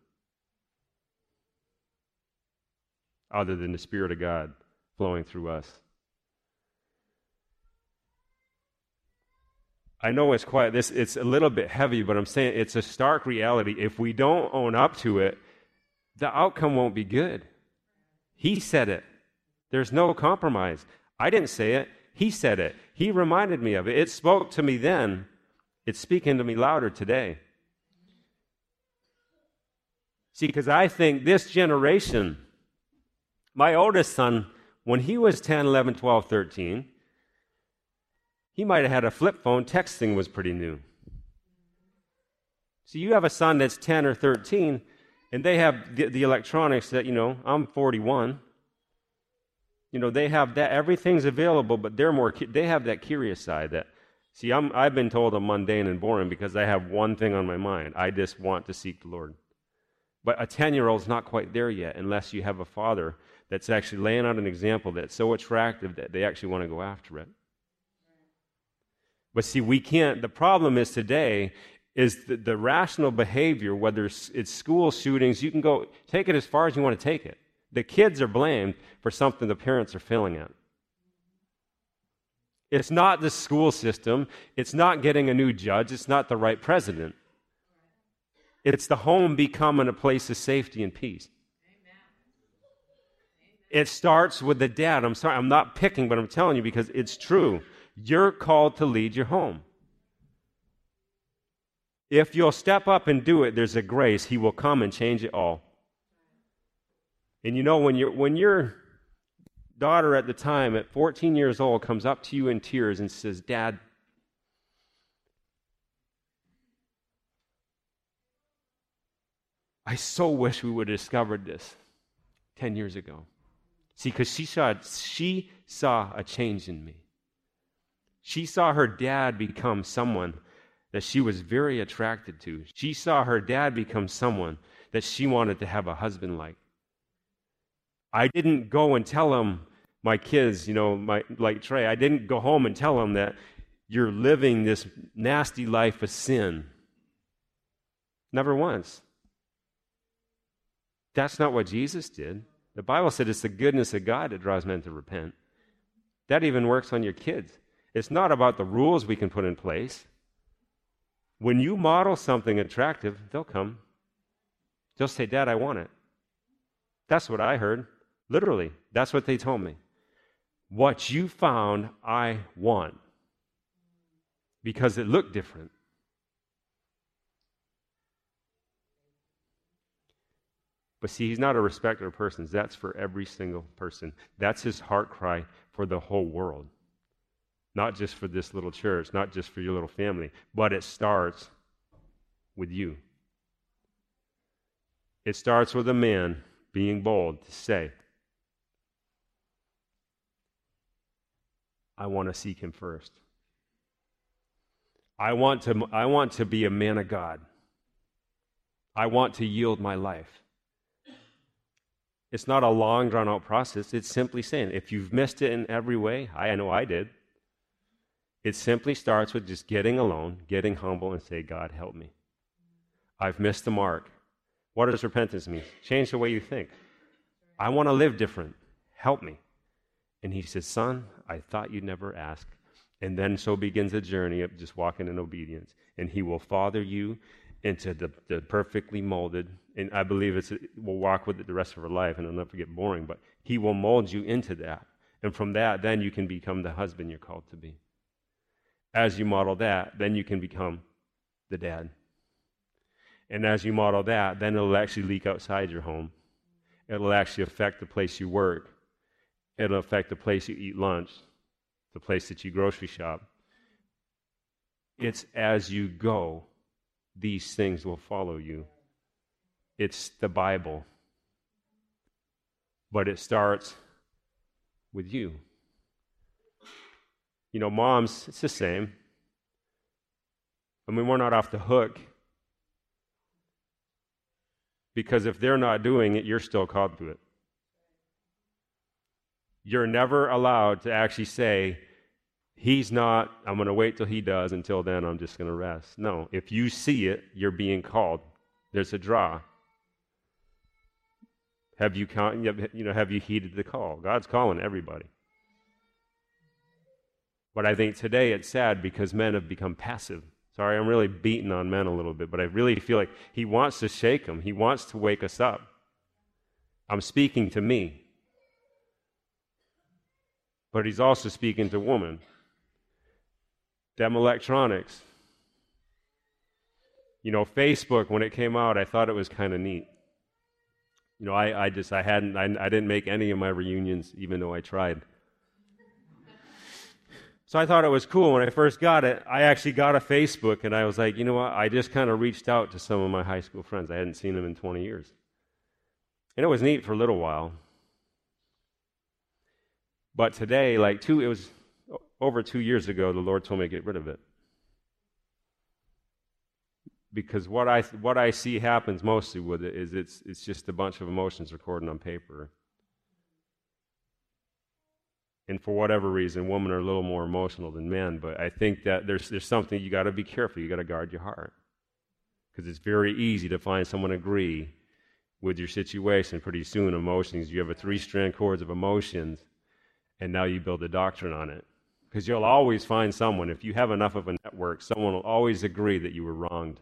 [3.33, 4.53] other than the Spirit of God
[4.97, 5.82] flowing through us.
[10.03, 12.83] I know it's quite this it's a little bit heavy, but I'm saying it's a
[12.83, 13.77] stark reality.
[13.79, 15.38] If we don't own up to it,
[16.17, 17.47] the outcome won't be good.
[18.35, 19.05] He said it.
[19.71, 20.85] There's no compromise.
[21.19, 21.88] I didn't say it.
[22.15, 22.75] He said it.
[22.93, 23.97] He reminded me of it.
[23.97, 25.27] It spoke to me then.
[25.87, 27.38] It's speaking to me louder today.
[30.33, 32.38] See, because I think this generation,
[33.55, 34.47] my oldest son,
[34.85, 36.87] when he was 10, 11, 12, 13,
[38.53, 39.65] he might have had a flip phone.
[39.65, 40.79] Texting was pretty new.
[42.85, 44.83] So you have a son that's 10 or 13,
[45.33, 48.38] and they have the, the electronics that, you know, I'm 41.
[49.93, 53.71] You know, they have that, everything's available, but they're more, they have that curious side
[53.71, 53.87] that,
[54.35, 57.47] see, I'm, I've been told I'm mundane and boring because I have one thing on
[57.47, 57.95] my mind.
[57.97, 59.35] I just want to seek the Lord.
[60.25, 63.17] But a 10 year old's not quite there yet unless you have a father
[63.51, 66.83] that's actually laying out an example that's so attractive that they actually want to go
[66.83, 67.29] after it.
[69.35, 70.21] But see, we can't.
[70.21, 71.53] The problem is today
[71.95, 76.35] is the, the rational behavior, whether it's, it's school shootings, you can go take it
[76.35, 77.38] as far as you want to take it.
[77.73, 80.51] The kids are blamed for something the parents are failing at.
[82.71, 84.27] It's not the school system.
[84.57, 85.92] It's not getting a new judge.
[85.92, 87.14] It's not the right president.
[88.64, 91.29] It's the home becoming a place of safety and peace.
[93.71, 95.05] It starts with the dad.
[95.05, 97.62] I'm sorry, I'm not picking, but I'm telling you because it's true.
[97.97, 99.63] You're called to lead your home.
[102.11, 104.25] If you'll step up and do it, there's a grace.
[104.25, 105.63] He will come and change it all.
[107.45, 108.75] And you know, when, you when your
[109.79, 113.11] daughter at the time, at 14 years old, comes up to you in tears and
[113.11, 113.79] says, Dad,
[119.85, 121.75] I so wish we would have discovered this
[122.57, 123.27] 10 years ago.
[123.97, 127.02] See, because she saw, she saw a change in me.
[128.23, 130.35] She saw her dad become someone
[130.93, 132.65] that she was very attracted to.
[132.75, 134.59] She saw her dad become someone
[134.93, 136.57] that she wanted to have a husband like.
[138.13, 139.61] I didn't go and tell him,
[140.03, 143.35] my kids, you know, my, like Trey, I didn't go home and tell him that
[143.89, 146.67] you're living this nasty life of sin.
[148.33, 149.01] Never once.
[151.15, 152.45] That's not what Jesus did.
[152.75, 155.35] The Bible said it's the goodness of God that draws men to repent.
[156.29, 157.53] That even works on your kids.
[157.95, 160.07] It's not about the rules we can put in place.
[161.39, 163.79] When you model something attractive, they'll come.
[164.97, 165.91] They'll say, Dad, I want it.
[167.09, 167.87] That's what I heard.
[168.29, 169.77] Literally, that's what they told me.
[170.69, 172.99] What you found, I want.
[174.63, 175.71] Because it looked different.
[181.01, 182.53] But see, he's not a respecter of persons.
[182.53, 184.13] That's for every single person.
[184.39, 186.69] That's his heart cry for the whole world.
[187.75, 191.49] Not just for this little church, not just for your little family, but it starts
[192.55, 192.97] with you.
[195.25, 197.93] It starts with a man being bold to say,
[201.97, 203.13] I want to seek him first.
[205.19, 207.41] I want to, I want to be a man of God.
[208.97, 210.43] I want to yield my life.
[212.33, 213.95] It's not a long, drawn out process.
[213.95, 217.09] It's simply saying, if you've missed it in every way, I know I did.
[218.45, 222.13] It simply starts with just getting alone, getting humble, and say, God, help me.
[223.21, 224.11] I've missed the mark.
[224.75, 225.63] What does repentance mean?
[225.85, 226.71] Change the way you think.
[227.59, 228.55] I want to live different.
[228.97, 229.39] Help me.
[230.23, 232.49] And he says, Son, I thought you'd never ask.
[233.01, 235.75] And then so begins a journey of just walking in obedience.
[235.99, 237.19] And he will father you
[237.65, 241.77] into the, the perfectly molded, and I believe it's we'll walk with it the rest
[241.77, 243.07] of our life, and it'll never get boring.
[243.07, 244.87] But He will mold you into that,
[245.23, 247.77] and from that, then you can become the husband you're called to be.
[248.95, 250.81] As you model that, then you can become
[251.51, 251.91] the dad.
[253.31, 256.11] And as you model that, then it'll actually leak outside your home.
[256.89, 258.71] It'll actually affect the place you work.
[259.59, 261.11] It'll affect the place you eat lunch,
[261.95, 263.23] the place that you grocery shop.
[264.99, 266.45] It's as you go
[267.17, 268.67] these things will follow you.
[269.79, 270.85] It's the Bible.
[272.90, 273.75] But it starts
[274.93, 275.35] with you.
[277.53, 278.92] You know, moms, it's the same.
[280.88, 282.00] I mean, we're not off the hook.
[284.94, 287.19] Because if they're not doing it, you're still called to it.
[289.65, 291.79] You're never allowed to actually say,
[292.63, 294.53] He's not, I'm going to wait till he does.
[294.53, 295.98] Until then, I'm just going to rest.
[295.98, 298.21] No, if you see it, you're being called.
[298.73, 299.40] There's a draw.
[301.79, 302.07] Have you,
[302.73, 303.96] you know, have you heeded the call?
[303.96, 305.07] God's calling everybody.
[307.55, 310.23] But I think today it's sad because men have become passive.
[310.57, 313.44] Sorry, I'm really beating on men a little bit, but I really feel like he
[313.44, 314.42] wants to shake them.
[314.42, 315.61] He wants to wake us up.
[316.88, 318.03] I'm speaking to me.
[320.73, 322.21] But he's also speaking to women.
[323.96, 325.03] Them electronics.
[327.23, 329.87] You know, Facebook, when it came out, I thought it was kind of neat.
[331.19, 334.13] You know, I, I just, I hadn't, I, I didn't make any of my reunions,
[334.19, 335.03] even though I tried.
[337.53, 339.23] So I thought it was cool when I first got it.
[339.31, 341.53] I actually got a Facebook, and I was like, you know what?
[341.53, 343.90] I just kind of reached out to some of my high school friends.
[343.90, 345.13] I hadn't seen them in 20 years.
[346.35, 347.53] And it was neat for a little while.
[350.17, 351.50] But today, like two, it was
[352.23, 354.19] over two years ago, the Lord told me to get rid of it.
[357.13, 360.73] Because what I, what I see happens mostly with it is it's, it's just a
[360.73, 362.50] bunch of emotions recorded on paper.
[365.49, 368.19] And for whatever reason, women are a little more emotional than men.
[368.19, 370.63] But I think that there's, there's something you got to be careful.
[370.63, 371.53] You got to guard your heart.
[372.53, 374.71] Because it's very easy to find someone agree
[375.40, 376.40] with your situation.
[376.40, 379.40] Pretty soon, emotions, you have a three strand cords of emotions,
[380.21, 381.65] and now you build a doctrine on it.
[382.09, 385.65] Because you'll always find someone, if you have enough of a network, someone will always
[385.65, 386.79] agree that you were wronged.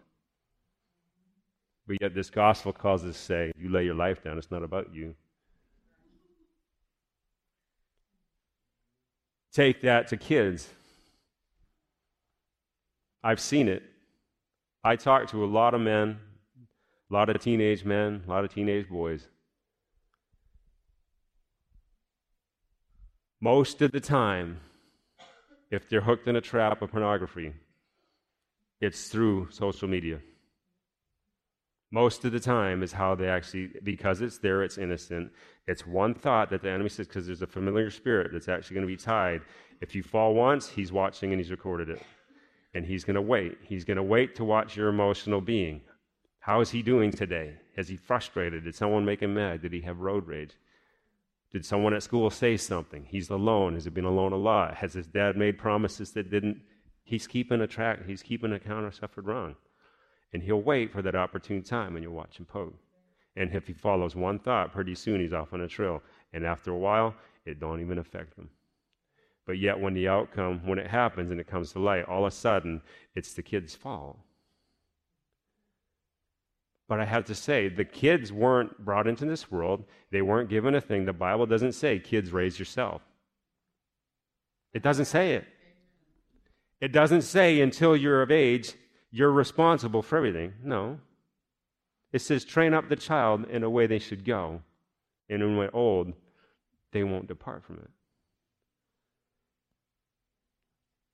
[1.87, 4.63] But yet, this gospel calls us to say, you lay your life down, it's not
[4.65, 5.15] about you.
[9.53, 10.69] Take that to kids.
[13.23, 13.83] I've seen it.
[14.83, 16.19] I talk to a lot of men,
[17.11, 19.29] a lot of teenage men, a lot of teenage boys.
[23.41, 24.61] Most of the time,
[25.71, 27.53] if they're hooked in a trap of pornography,
[28.81, 30.21] it's through social media.
[31.93, 35.33] Most of the time is how they actually, because it's there, it's innocent.
[35.67, 38.87] It's one thought that the enemy says, because there's a familiar spirit that's actually going
[38.87, 39.43] to be tied.
[39.81, 42.03] If you fall once, he's watching and he's recorded it.
[42.75, 43.59] And he's going to wait.
[43.63, 45.81] He's going to wait to watch your emotional being.
[46.39, 47.55] How is he doing today?
[47.77, 48.65] Is he frustrated?
[48.65, 49.63] Did someone make him mad?
[49.63, 50.53] Did he have road rage?
[51.51, 53.05] Did someone at school say something?
[53.09, 53.75] He's alone.
[53.75, 54.77] Has he been alone a lot?
[54.77, 56.61] Has his dad made promises that didn't?
[57.03, 58.07] He's keeping a track.
[58.07, 59.57] He's keeping account of suffered wrong.
[60.33, 62.47] And he'll wait for that opportune time and you'll watch him.
[63.37, 66.03] And if he follows one thought, pretty soon he's off on a trail.
[66.33, 67.15] And after a while,
[67.45, 68.49] it don't even affect him.
[69.47, 72.33] But yet when the outcome, when it happens and it comes to light, all of
[72.33, 72.83] a sudden
[73.15, 74.19] it's the kid's fault.
[76.89, 79.85] But I have to say, the kids weren't brought into this world.
[80.11, 81.05] They weren't given a thing.
[81.05, 83.01] The Bible doesn't say, kids, raise yourself.
[84.73, 85.47] It doesn't say it.
[86.81, 88.75] It doesn't say until you're of age,
[89.11, 90.55] you're responsible for everything.
[90.63, 90.99] No.
[92.13, 94.63] It says, train up the child in a way they should go,
[95.29, 96.13] and when they're old,
[96.93, 97.91] they won't depart from it.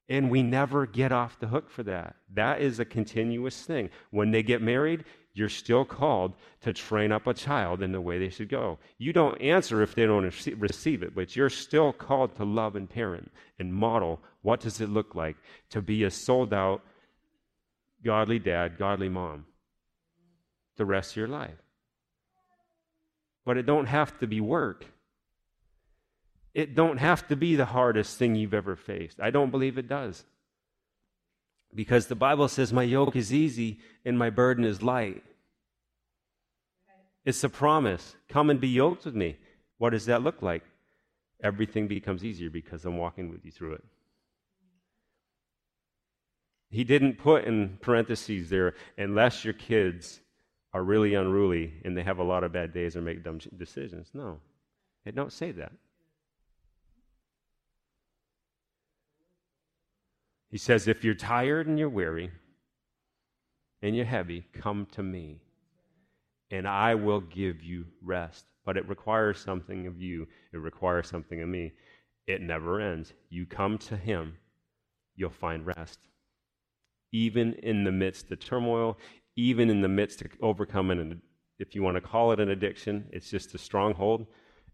[0.08, 2.16] And we never get off the hook for that.
[2.32, 3.90] That is a continuous thing.
[4.10, 8.18] When they get married, you're still called to train up a child in the way
[8.18, 8.78] they should go.
[8.98, 12.88] You don't answer if they don't receive it, but you're still called to love and
[12.88, 15.36] parent and model what does it look like
[15.70, 16.82] to be a sold out
[18.06, 19.44] godly dad, godly mom
[20.76, 21.58] the rest of your life.
[23.44, 24.86] But it don't have to be work.
[26.54, 29.20] It don't have to be the hardest thing you've ever faced.
[29.20, 30.24] I don't believe it does.
[31.74, 35.22] Because the Bible says my yoke is easy and my burden is light.
[37.24, 38.16] It's a promise.
[38.28, 39.36] Come and be yoked with me.
[39.78, 40.62] What does that look like?
[41.42, 43.84] Everything becomes easier because I'm walking with you through it.
[46.70, 50.20] He didn't put in parentheses there, unless your kids
[50.72, 54.10] are really unruly and they have a lot of bad days or make dumb decisions.
[54.12, 54.40] No,
[55.04, 55.72] it don't say that.
[60.50, 62.30] He says, if you're tired and you're weary
[63.82, 65.40] and you're heavy, come to me
[66.50, 68.46] and I will give you rest.
[68.64, 71.72] But it requires something of you, it requires something of me.
[72.26, 73.12] It never ends.
[73.28, 74.36] You come to Him,
[75.14, 76.00] you'll find rest
[77.12, 78.98] even in the midst of turmoil,
[79.36, 81.22] even in the midst of overcoming, an,
[81.58, 84.26] if you want to call it an addiction, it's just a stronghold.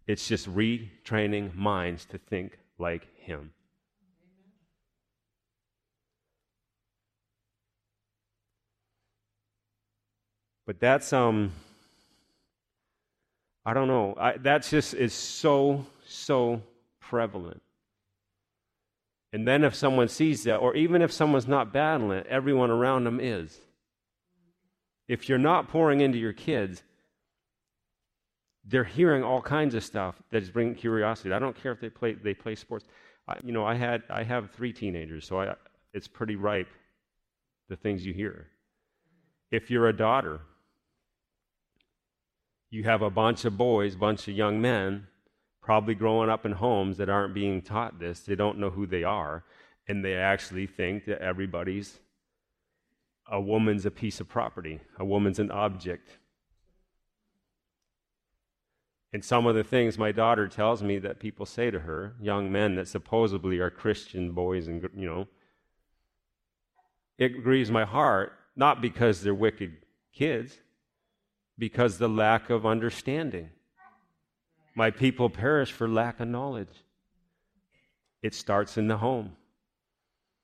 [0.06, 3.52] It's just retraining minds to think like Him.
[10.66, 11.52] But that's um
[13.64, 14.14] I don't know.
[14.18, 16.62] I, that's just is so so
[17.00, 17.62] prevalent.
[19.32, 23.04] And then if someone sees that, or even if someone's not battling it, everyone around
[23.04, 23.58] them is.
[25.08, 26.82] If you're not pouring into your kids,
[28.64, 31.32] they're hearing all kinds of stuff that is bringing curiosity.
[31.32, 32.84] I don't care if they play they play sports.
[33.26, 35.54] I, you know, I had I have three teenagers, so I,
[35.92, 36.68] it's pretty ripe.
[37.68, 38.48] The things you hear.
[39.50, 40.40] If you're a daughter,
[42.70, 45.06] you have a bunch of boys, bunch of young men,
[45.62, 48.20] probably growing up in homes that aren't being taught this.
[48.20, 49.44] They don't know who they are,
[49.88, 52.00] and they actually think that everybody's
[53.30, 56.18] a woman's a piece of property, a woman's an object.
[59.12, 62.50] And some of the things my daughter tells me that people say to her, young
[62.50, 65.28] men that supposedly are Christian boys and you know,
[67.18, 69.76] it grieves my heart, not because they're wicked
[70.12, 70.58] kids,
[71.58, 73.50] because the lack of understanding.
[74.74, 76.84] My people perish for lack of knowledge.
[78.22, 79.32] It starts in the home.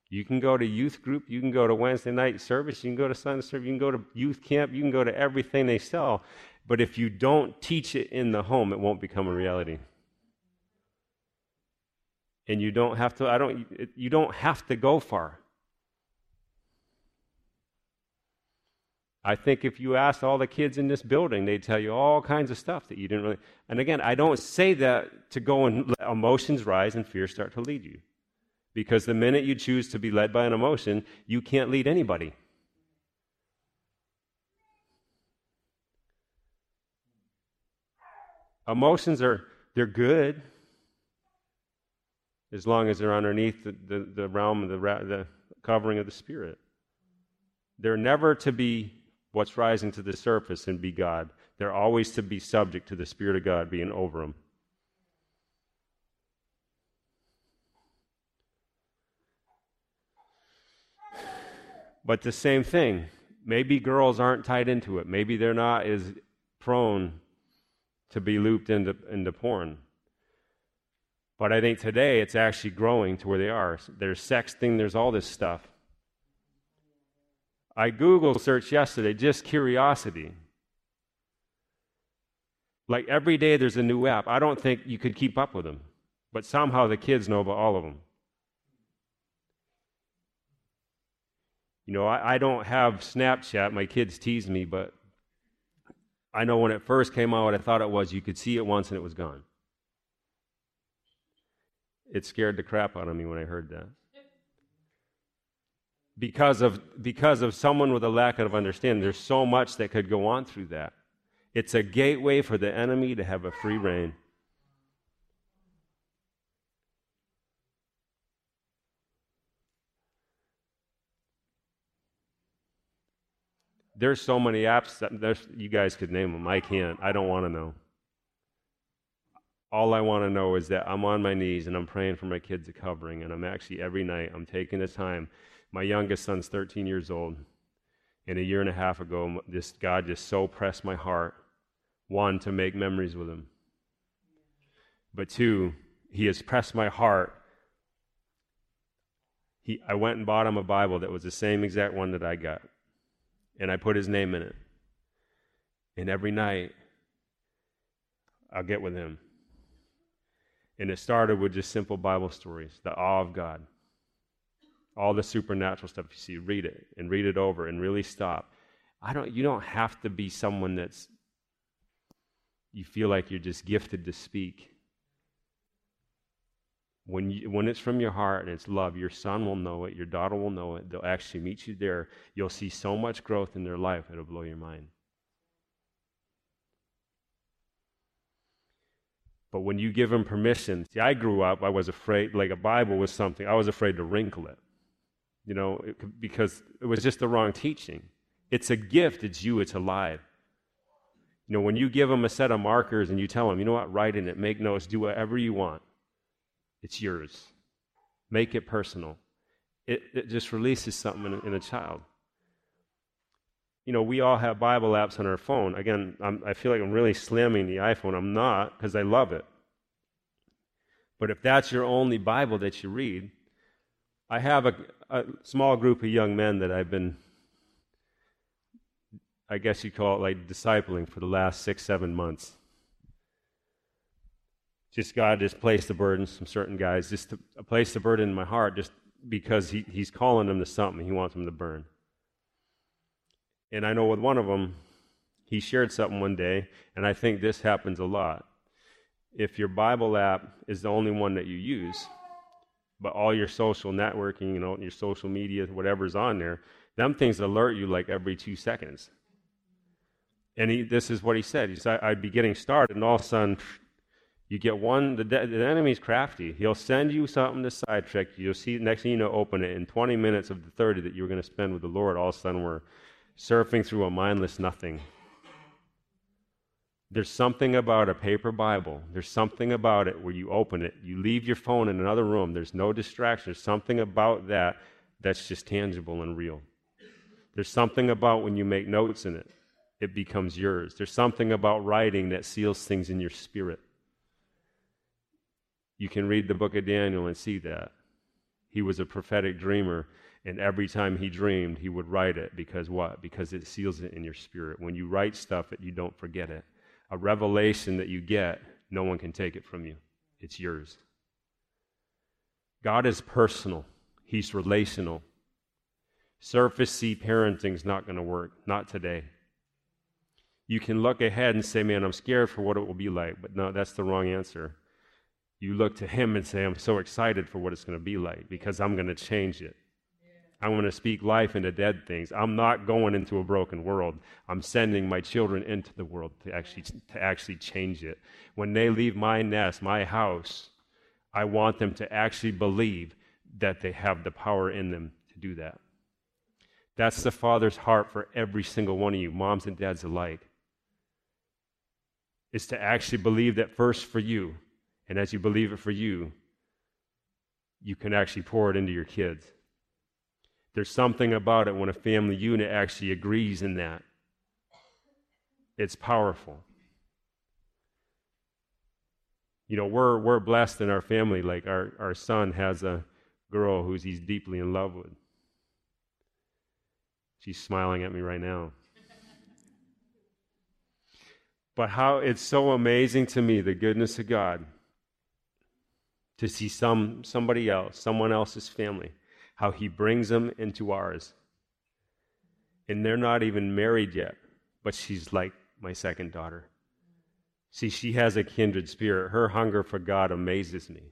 [0.09, 2.95] You can go to youth group, you can go to Wednesday night service, you can
[2.95, 5.67] go to Sunday service, you can go to youth camp, you can go to everything
[5.67, 6.23] they sell.
[6.67, 9.77] But if you don't teach it in the home, it won't become a reality.
[12.47, 15.39] And you don't have to I don't you don't have to go far.
[19.23, 22.21] I think if you asked all the kids in this building, they'd tell you all
[22.21, 23.37] kinds of stuff that you didn't really.
[23.67, 27.53] And again, I don't say that to go and let emotions rise and fear start
[27.53, 27.99] to lead you.
[28.73, 32.33] Because the minute you choose to be led by an emotion, you can't lead anybody.
[38.67, 39.43] Emotions are
[39.75, 40.41] they're good
[42.53, 45.27] as long as they're underneath the, the, the realm of the, the
[45.61, 46.57] covering of the Spirit.
[47.79, 48.98] They're never to be
[49.31, 51.29] what's rising to the surface and be God.
[51.57, 54.35] They're always to be subject to the Spirit of God being over them.
[62.05, 63.05] But the same thing.
[63.45, 65.07] Maybe girls aren't tied into it.
[65.07, 66.01] Maybe they're not as
[66.59, 67.19] prone
[68.09, 69.77] to be looped into, into porn.
[71.37, 73.79] But I think today it's actually growing to where they are.
[73.87, 75.69] There's sexting, there's all this stuff.
[77.79, 80.33] I Google searched yesterday, just curiosity.
[82.89, 84.27] Like every day there's a new app.
[84.27, 85.79] I don't think you could keep up with them.
[86.33, 87.99] But somehow the kids know about all of them.
[91.85, 93.71] You know, I, I don't have Snapchat.
[93.71, 94.93] My kids tease me, but
[96.33, 98.65] I know when it first came out, I thought it was you could see it
[98.65, 99.43] once and it was gone.
[102.13, 103.87] It scared the crap out of me when I heard that
[106.19, 109.01] because of, because of someone with a lack of understanding.
[109.01, 110.93] There's so much that could go on through that.
[111.53, 114.13] It's a gateway for the enemy to have a free reign.
[123.97, 126.47] There's so many apps that you guys could name them.
[126.47, 126.97] I can't.
[127.01, 127.73] I don't want to know.
[129.71, 132.25] All I want to know is that I'm on my knees and I'm praying for
[132.25, 135.29] my kids' a covering, and I'm actually every night I'm taking the time
[135.71, 137.35] my youngest son's 13 years old.
[138.27, 141.35] And a year and a half ago, this God just so pressed my heart.
[142.07, 143.47] One, to make memories with him.
[145.13, 145.73] But two,
[146.11, 147.35] he has pressed my heart.
[149.63, 152.23] He, I went and bought him a Bible that was the same exact one that
[152.23, 152.61] I got.
[153.59, 154.55] And I put his name in it.
[155.97, 156.71] And every night,
[158.53, 159.19] I'll get with him.
[160.79, 163.61] And it started with just simple Bible stories, the awe of God
[164.99, 168.51] all the supernatural stuff you see, read it and read it over and really stop.
[169.01, 171.07] I don't you don't have to be someone that's
[172.73, 174.69] you feel like you're just gifted to speak.
[177.05, 179.95] When, you, when it's from your heart and it's love, your son will know it,
[179.95, 180.87] your daughter will know it.
[180.87, 182.09] They'll actually meet you there.
[182.35, 184.85] You'll see so much growth in their life, it'll blow your mind.
[189.51, 192.55] But when you give them permission, see, I grew up, I was afraid, like a
[192.55, 194.59] Bible was something, I was afraid to wrinkle it
[195.49, 198.03] you know, it, because it was just the wrong teaching.
[198.51, 200.21] It's a gift, it's you, it's alive.
[201.47, 203.65] You know, when you give them a set of markers and you tell them, you
[203.65, 205.81] know what, write in it, make notes, do whatever you want,
[206.83, 207.47] it's yours.
[208.29, 209.17] Make it personal.
[209.87, 212.01] It, it just releases something in, in a child.
[213.87, 215.73] You know, we all have Bible apps on our phone.
[215.73, 218.15] Again, I'm, I feel like I'm really slamming the iPhone.
[218.15, 219.45] I'm not because I love it.
[221.19, 223.31] But if that's your only Bible that you read,
[224.29, 224.75] I have a,
[225.09, 227.17] a small group of young men that I've been,
[229.49, 232.51] I guess you'd call it like discipling for the last six, seven months.
[234.93, 238.35] Just God just placed the burden, some certain guys, just to place the burden in
[238.35, 238.91] my heart just
[239.27, 241.05] because he, He's calling them to something.
[241.05, 241.85] He wants them to burn.
[243.71, 244.75] And I know with one of them,
[245.45, 248.45] he shared something one day, and I think this happens a lot.
[249.33, 252.07] If your Bible app is the only one that you use,
[253.01, 256.61] But all your social networking, you know, your social media, whatever's on there,
[256.97, 259.09] them things alert you like every two seconds.
[260.57, 261.69] And he, this is what he said.
[261.69, 263.57] He said, I'd be getting started, and all of a sudden,
[264.49, 266.51] you get one, the, the enemy's crafty.
[266.51, 268.45] He'll send you something to sidetrack you.
[268.45, 269.75] You'll see, next thing you know, open it.
[269.75, 272.17] In 20 minutes of the 30 that you were going to spend with the Lord,
[272.17, 272.81] all of a sudden we're
[273.37, 274.99] surfing through a mindless nothing.
[277.11, 279.01] There's something about a paper Bible.
[279.11, 282.53] There's something about it where you open it, you leave your phone in another room,
[282.53, 283.51] there's no distraction.
[283.51, 284.77] There's something about that
[285.21, 286.61] that's just tangible and real.
[287.55, 289.49] There's something about when you make notes in it
[289.99, 290.95] it becomes yours.
[290.95, 293.79] There's something about writing that seals things in your spirit.
[295.97, 297.91] You can read the book of Daniel and see that.
[298.69, 300.07] He was a prophetic dreamer,
[300.45, 303.21] and every time he dreamed, he would write it because what?
[303.21, 304.79] Because it seals it in your spirit.
[304.79, 306.63] When you write stuff, you don't forget it.
[307.11, 309.95] A revelation that you get, no one can take it from you.
[310.39, 310.97] It's yours.
[312.83, 313.85] God is personal,
[314.23, 315.21] He's relational.
[316.39, 319.25] Surface C parenting is not going to work, not today
[320.69, 323.41] you can look ahead and say, Man, I'm scared for what it will be like.
[323.41, 324.75] But no, that's the wrong answer.
[325.59, 328.17] You look to Him and say, I'm so excited for what it's going to be
[328.17, 329.75] like because I'm going to change it.
[330.61, 332.33] I'm going to speak life into dead things.
[332.35, 334.17] I'm not going into a broken world.
[334.47, 338.19] I'm sending my children into the world to actually, to actually change it.
[338.55, 340.69] When they leave my nest, my house,
[341.33, 343.15] I want them to actually believe
[343.59, 345.79] that they have the power in them to do that.
[346.97, 350.41] That's the Father's heart for every single one of you, moms and dads alike
[352.51, 354.55] is to actually believe that first for you.
[355.07, 356.31] And as you believe it for you,
[357.81, 359.45] you can actually pour it into your kids.
[360.75, 364.03] There's something about it when a family unit actually agrees in that.
[365.77, 366.57] It's powerful.
[369.67, 371.41] You know, we're, we're blessed in our family.
[371.41, 373.03] Like our, our son has a
[373.51, 375.11] girl who's he's deeply in love with.
[377.39, 378.71] She's smiling at me right now.
[381.75, 384.65] But how it's so amazing to me, the goodness of God,
[386.37, 389.11] to see some somebody else, someone else's family,
[389.59, 391.33] how he brings them into ours.
[392.87, 394.35] And they're not even married yet,
[394.85, 395.51] but she's like
[395.81, 396.69] my second daughter.
[397.69, 399.31] See, she has a kindred spirit.
[399.31, 401.11] Her hunger for God amazes me.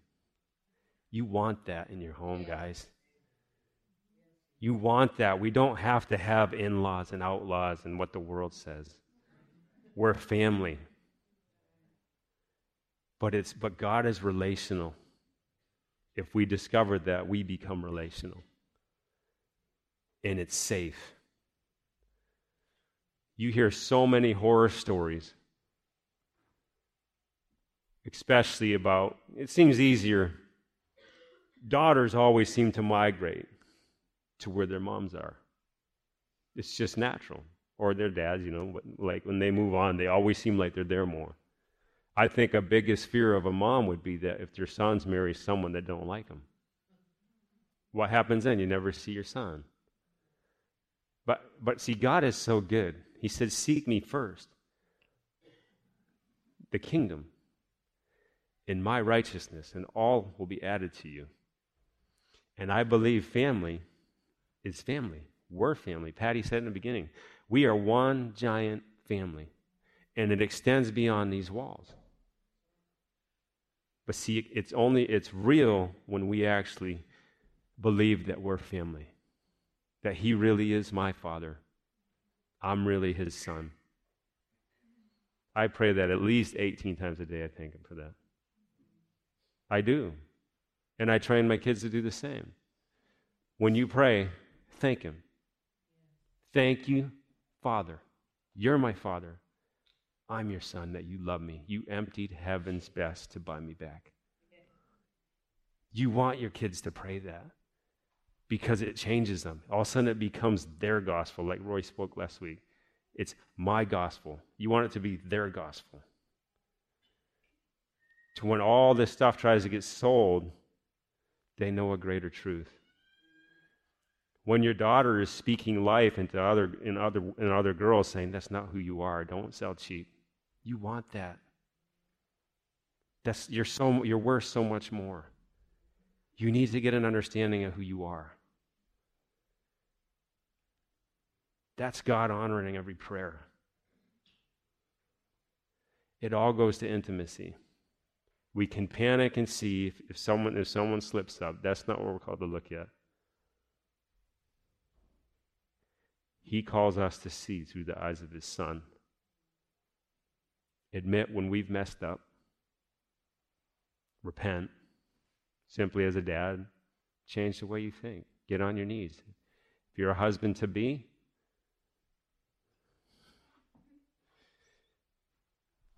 [1.11, 2.87] You want that in your home, guys.
[4.61, 5.41] You want that.
[5.41, 8.87] We don't have to have in laws and outlaws and what the world says.
[9.93, 10.79] We're family.
[13.19, 14.95] But it's but God is relational.
[16.18, 18.43] If we discover that, we become relational.
[20.24, 21.13] And it's safe.
[23.38, 25.36] You hear so many horror stories,
[28.11, 30.34] especially about, it seems easier.
[31.68, 33.45] Daughters always seem to migrate
[34.39, 35.36] to where their moms are.
[36.55, 37.43] It's just natural
[37.78, 40.84] or their dads, you know, like when they move on, they always seem like they're
[40.84, 41.36] there more.
[42.20, 45.36] I think a biggest fear of a mom would be that if their sons marry
[45.36, 46.41] someone that don't like them.
[47.91, 48.57] What happens then?
[48.57, 49.63] You never see your son.
[51.28, 52.95] But but see, God is so good.
[53.20, 54.49] He said, Seek me first.
[56.72, 57.26] The kingdom
[58.68, 61.28] in my righteousness, and all will be added to you.
[62.57, 63.82] And I believe family
[64.63, 65.22] is family.
[65.49, 66.11] We're family.
[66.11, 67.09] Patty said in the beginning,
[67.47, 69.47] we are one giant family,
[70.18, 71.93] and it extends beyond these walls.
[74.08, 77.05] But see, it's only it's real when we actually
[77.80, 79.08] believe that we're family.
[80.01, 81.60] That he really is my father.
[82.62, 83.72] I'm really his son.
[85.55, 88.14] I pray that at least 18 times a day I thank him for that.
[89.70, 90.14] I do.
[90.97, 92.53] And I train my kids to do the same.
[93.60, 94.30] When you pray,
[94.80, 95.22] thank him.
[96.53, 97.12] Thank you
[97.62, 97.99] Father,
[98.55, 99.39] you're my Father.
[100.30, 101.63] I'm your son that you love me.
[101.67, 104.11] You emptied heaven's best to buy me back.
[105.91, 107.45] You want your kids to pray that
[108.49, 109.61] because it changes them.
[109.71, 112.59] All of a sudden, it becomes their gospel, like Roy spoke last week.
[113.15, 114.39] It's my gospel.
[114.57, 116.01] You want it to be their gospel.
[118.36, 120.51] To when all this stuff tries to get sold,
[121.57, 122.69] they know a greater truth.
[124.43, 128.51] When your daughter is speaking life into other in other in other girls saying that's
[128.51, 130.07] not who you are, don't sell cheap.
[130.68, 131.39] You want that.
[133.24, 135.32] That's you're so you're worth so much more.
[136.36, 138.34] You need to get an understanding of who you are.
[141.78, 143.47] That's God honoring every prayer.
[146.20, 147.55] It all goes to intimacy.
[148.53, 151.63] We can panic and see if, if someone if someone slips up.
[151.63, 152.89] That's not what we're called to look at.
[156.41, 158.82] He calls us to see through the eyes of his son.
[160.93, 162.19] Admit when we've messed up.
[164.23, 164.69] Repent.
[165.67, 166.65] Simply as a dad,
[167.27, 168.25] change the way you think.
[168.47, 169.21] Get on your knees.
[169.91, 171.05] If you're a husband to be,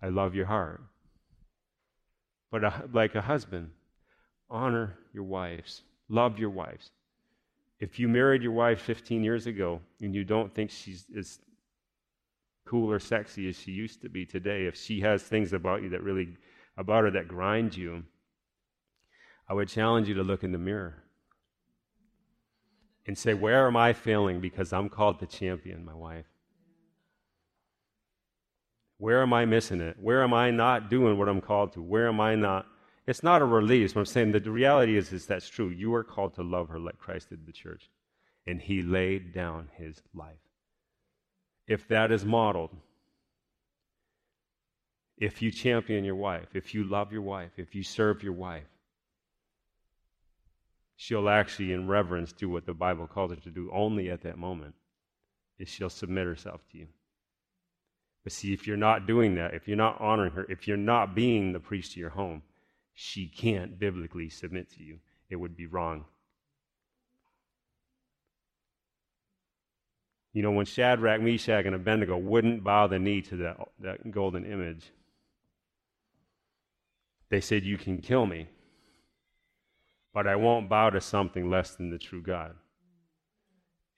[0.02, 0.82] I love your heart.
[2.50, 3.70] But a, like a husband,
[4.48, 6.90] honor your wives, love your wives.
[7.78, 11.38] If you married your wife 15 years ago and you don't think she's as
[12.70, 15.88] cool or sexy as she used to be today, if she has things about you
[15.88, 16.36] that really,
[16.76, 18.04] about her that grind you,
[19.48, 21.02] I would challenge you to look in the mirror
[23.06, 26.26] and say, Where am I failing because I'm called to champion my wife?
[28.98, 29.96] Where am I missing it?
[29.98, 31.82] Where am I not doing what I'm called to?
[31.82, 32.66] Where am I not?
[33.06, 33.94] It's not a release.
[33.94, 35.70] What I'm saying the reality is, is that's true.
[35.70, 37.90] You are called to love her like Christ did the church.
[38.46, 40.49] And he laid down his life.
[41.66, 42.76] If that is modeled,
[45.16, 48.66] if you champion your wife, if you love your wife, if you serve your wife,
[50.96, 54.38] she'll actually, in reverence, do what the Bible calls her to do only at that
[54.38, 54.74] moment,
[55.58, 56.86] is she'll submit herself to you.
[58.24, 61.14] But see, if you're not doing that, if you're not honoring her, if you're not
[61.14, 62.42] being the priest of your home,
[62.92, 64.98] she can't biblically submit to you.
[65.30, 66.04] It would be wrong.
[70.32, 74.44] You know, when Shadrach, Meshach, and Abednego wouldn't bow the knee to that, that golden
[74.44, 74.92] image,
[77.30, 78.48] they said, You can kill me,
[80.14, 82.54] but I won't bow to something less than the true God.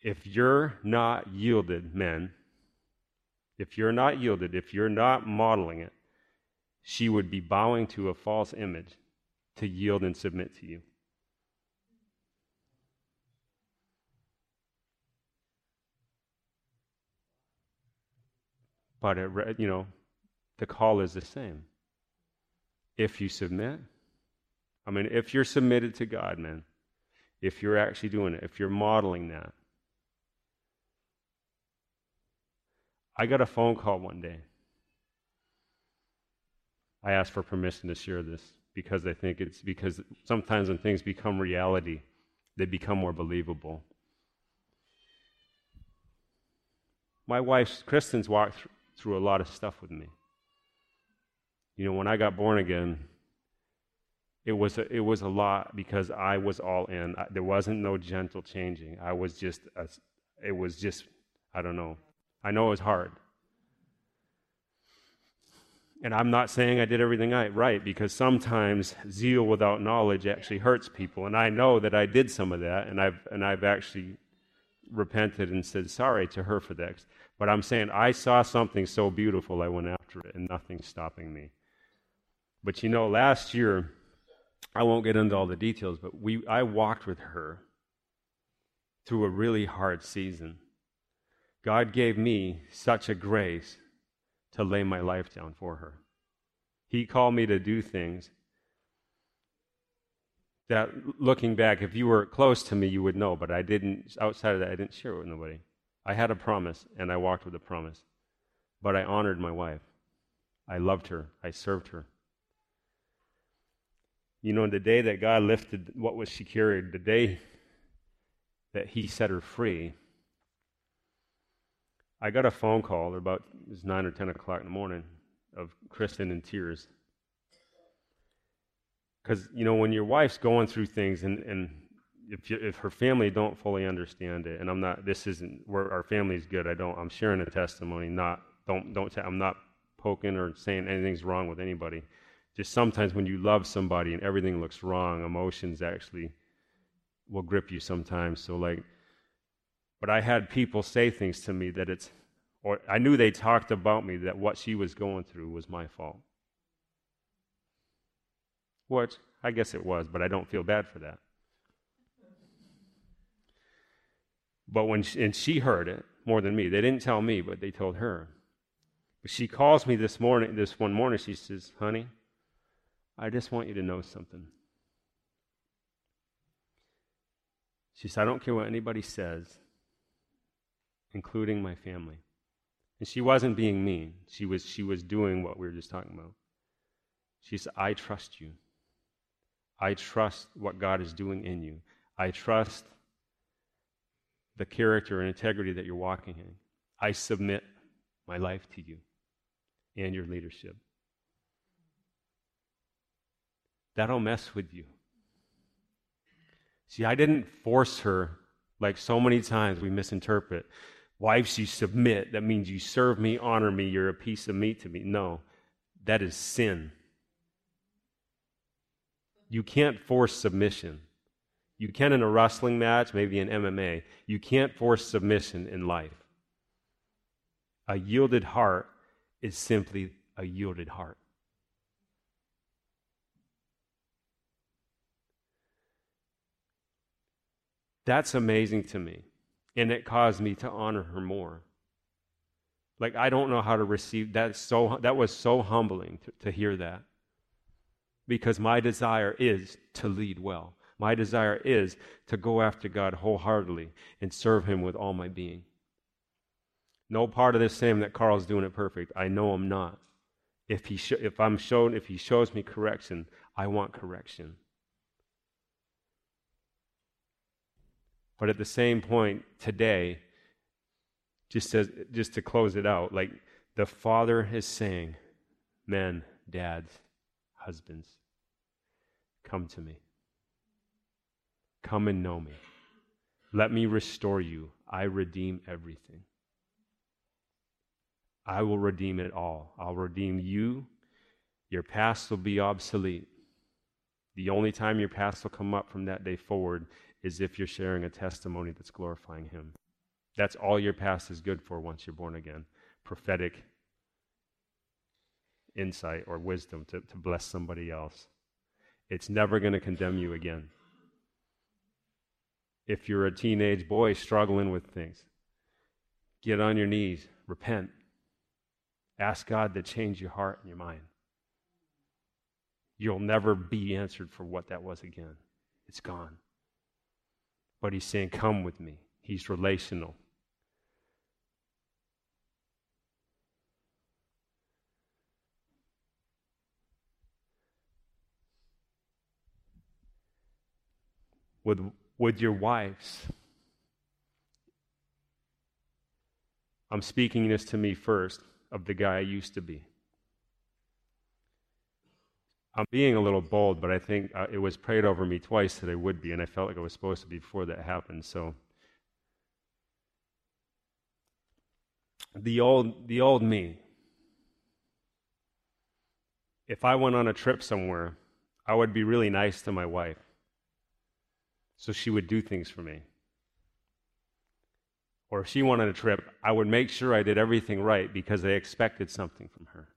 [0.01, 2.33] If you're not yielded, men,
[3.59, 5.93] if you're not yielded, if you're not modeling it,
[6.83, 8.97] she would be bowing to a false image
[9.57, 10.83] to yield and submit to you.
[19.03, 19.86] But, it, you know,
[20.59, 21.64] the call is the same.
[22.96, 23.80] If you submit,
[24.86, 26.62] I mean, if you're submitted to God, man,
[27.40, 29.53] if you're actually doing it, if you're modeling that,
[33.16, 34.38] I got a phone call one day.
[37.05, 38.40] I asked for permission to share this
[38.74, 42.03] because I think it's because sometimes when things become reality,
[42.57, 43.82] they become more believable.
[47.26, 48.59] My wife, Kristen's walked
[48.97, 50.07] through a lot of stuff with me.
[51.76, 52.99] You know, when I got born again,
[54.45, 57.14] it was a, it was a lot because I was all in.
[57.16, 58.99] I, there wasn't no gentle changing.
[59.03, 59.88] I was just a,
[60.45, 61.05] it was just
[61.55, 61.97] I don't know.
[62.45, 63.12] I know it was hard.
[66.05, 70.88] And I'm not saying I did everything right because sometimes zeal without knowledge actually hurts
[70.88, 71.26] people.
[71.26, 74.16] And I know that I did some of that, and I've, and I've actually
[74.90, 76.97] repented and said sorry to her for that.
[77.43, 81.34] But I'm saying I saw something so beautiful, I went after it, and nothing's stopping
[81.34, 81.51] me.
[82.62, 83.90] But you know, last year,
[84.76, 87.59] I won't get into all the details, but we, I walked with her
[89.05, 90.59] through a really hard season.
[91.64, 93.76] God gave me such a grace
[94.53, 95.95] to lay my life down for her.
[96.86, 98.30] He called me to do things
[100.68, 104.16] that, looking back, if you were close to me, you would know, but I didn't,
[104.20, 105.59] outside of that, I didn't share it with nobody.
[106.05, 108.03] I had a promise, and I walked with a promise.
[108.82, 109.82] But I honored my wife.
[110.68, 111.28] I loved her.
[111.42, 112.07] I served her.
[114.42, 117.38] You know, the day that God lifted what was she carried, the day
[118.74, 119.94] that He set her free,
[122.20, 125.05] I got a phone call about it was nine or ten o'clock in the morning
[125.57, 126.88] of Kristen in tears.
[129.22, 131.70] Because you know when your wife's going through things and, and
[132.29, 135.91] if you, if her family don't fully understand it, and I'm not this isn't where
[135.93, 136.66] our family's good.
[136.66, 136.99] I don't.
[136.99, 138.09] I'm sharing a testimony.
[138.09, 139.16] Not don't don't.
[139.18, 139.57] I'm not
[139.99, 142.03] poking or saying anything's wrong with anybody.
[142.57, 146.31] Just sometimes when you love somebody and everything looks wrong, emotions actually
[147.29, 148.41] will grip you sometimes.
[148.43, 148.83] So like
[150.03, 152.11] but I had people say things to me that it's,
[152.64, 155.87] or I knew they talked about me that what she was going through was my
[155.87, 156.18] fault.
[158.89, 159.14] Which
[159.45, 161.18] I guess it was, but I don't feel bad for that.
[164.73, 166.68] But when she, and she heard it more than me.
[166.68, 168.29] They didn't tell me, but they told her.
[169.23, 171.18] But she calls me this morning, this one morning.
[171.18, 172.07] She says, "Honey,
[173.18, 174.47] I just want you to know something."
[177.95, 179.59] She said, "I don't care what anybody says
[181.14, 182.16] including my family.
[182.99, 184.14] And she wasn't being mean.
[184.29, 186.33] She was, she was doing what we were just talking about.
[187.41, 188.53] She said, I trust you.
[189.81, 191.81] I trust what God is doing in you.
[192.16, 192.85] I trust
[194.57, 196.55] the character and integrity that you're walking in.
[197.00, 197.62] I submit
[198.28, 198.98] my life to you
[199.96, 200.76] and your leadership.
[203.94, 204.84] That'll mess with you.
[206.88, 208.38] See, I didn't force her
[208.80, 210.66] like so many times we misinterpret.
[211.18, 212.32] Wives, you submit.
[212.32, 215.03] That means you serve me, honor me, you're a piece of meat to me.
[215.05, 215.40] No,
[216.05, 216.90] that is sin.
[219.48, 221.00] You can't force submission.
[221.83, 224.05] You can in a wrestling match, maybe in MMA.
[224.28, 226.14] You can't force submission in life.
[227.89, 228.89] A yielded heart
[229.41, 231.18] is simply a yielded heart.
[238.07, 239.24] That's amazing to me.
[239.74, 241.62] And it caused me to honor her more.
[243.01, 246.53] Like I don't know how to receive that so that was so humbling to, to
[246.53, 247.03] hear that.
[248.28, 250.76] Because my desire is to lead well.
[251.03, 251.96] My desire is
[252.28, 253.88] to go after God wholeheartedly
[254.20, 255.64] and serve him with all my being.
[257.11, 259.11] No part of this saying that Carl's doing it perfect.
[259.16, 259.98] I know I'm not.
[260.68, 263.26] If he sh- if I'm shown if he shows me correction,
[263.57, 264.55] I want correction.
[268.38, 270.20] But at the same point, today,
[271.48, 273.32] just, as, just to close it out, like
[273.74, 275.16] the Father is saying,
[275.84, 276.92] Men, dads,
[277.57, 278.07] husbands,
[279.42, 280.01] come to me.
[281.83, 282.53] Come and know me.
[283.53, 284.70] Let me restore you.
[284.89, 286.22] I redeem everything.
[288.47, 289.74] I will redeem it all.
[289.78, 290.87] I'll redeem you.
[291.70, 293.26] Your past will be obsolete.
[294.35, 296.87] The only time your past will come up from that day forward
[297.22, 299.72] is if you're sharing a testimony that's glorifying Him.
[300.37, 302.64] That's all your past is good for once you're born again.
[303.05, 303.62] Prophetic
[305.76, 308.26] insight or wisdom to, to bless somebody else.
[309.11, 310.68] It's never going to condemn you again.
[312.93, 315.24] If you're a teenage boy struggling with things,
[316.43, 317.88] get on your knees, repent,
[319.18, 321.01] ask God to change your heart and your mind.
[322.99, 325.36] You'll never be answered for what that was again.
[325.88, 326.36] It's gone.
[327.80, 328.99] But he's saying, Come with me.
[329.22, 330.14] He's relational.
[341.64, 341.80] With,
[342.23, 343.27] with your wives,
[346.89, 349.83] I'm speaking this to me first of the guy I used to be.
[352.77, 355.75] I'm being a little bold, but I think uh, it was prayed over me twice
[355.81, 357.81] that I would be, and I felt like I was supposed to be before that
[357.81, 358.25] happened.
[358.25, 358.55] So
[362.37, 363.79] the old the old me.
[366.68, 368.16] If I went on a trip somewhere,
[368.64, 370.32] I would be really nice to my wife.
[371.83, 373.01] So she would do things for me.
[375.33, 378.41] Or if she wanted a trip, I would make sure I did everything right because
[378.41, 379.89] they expected something from her.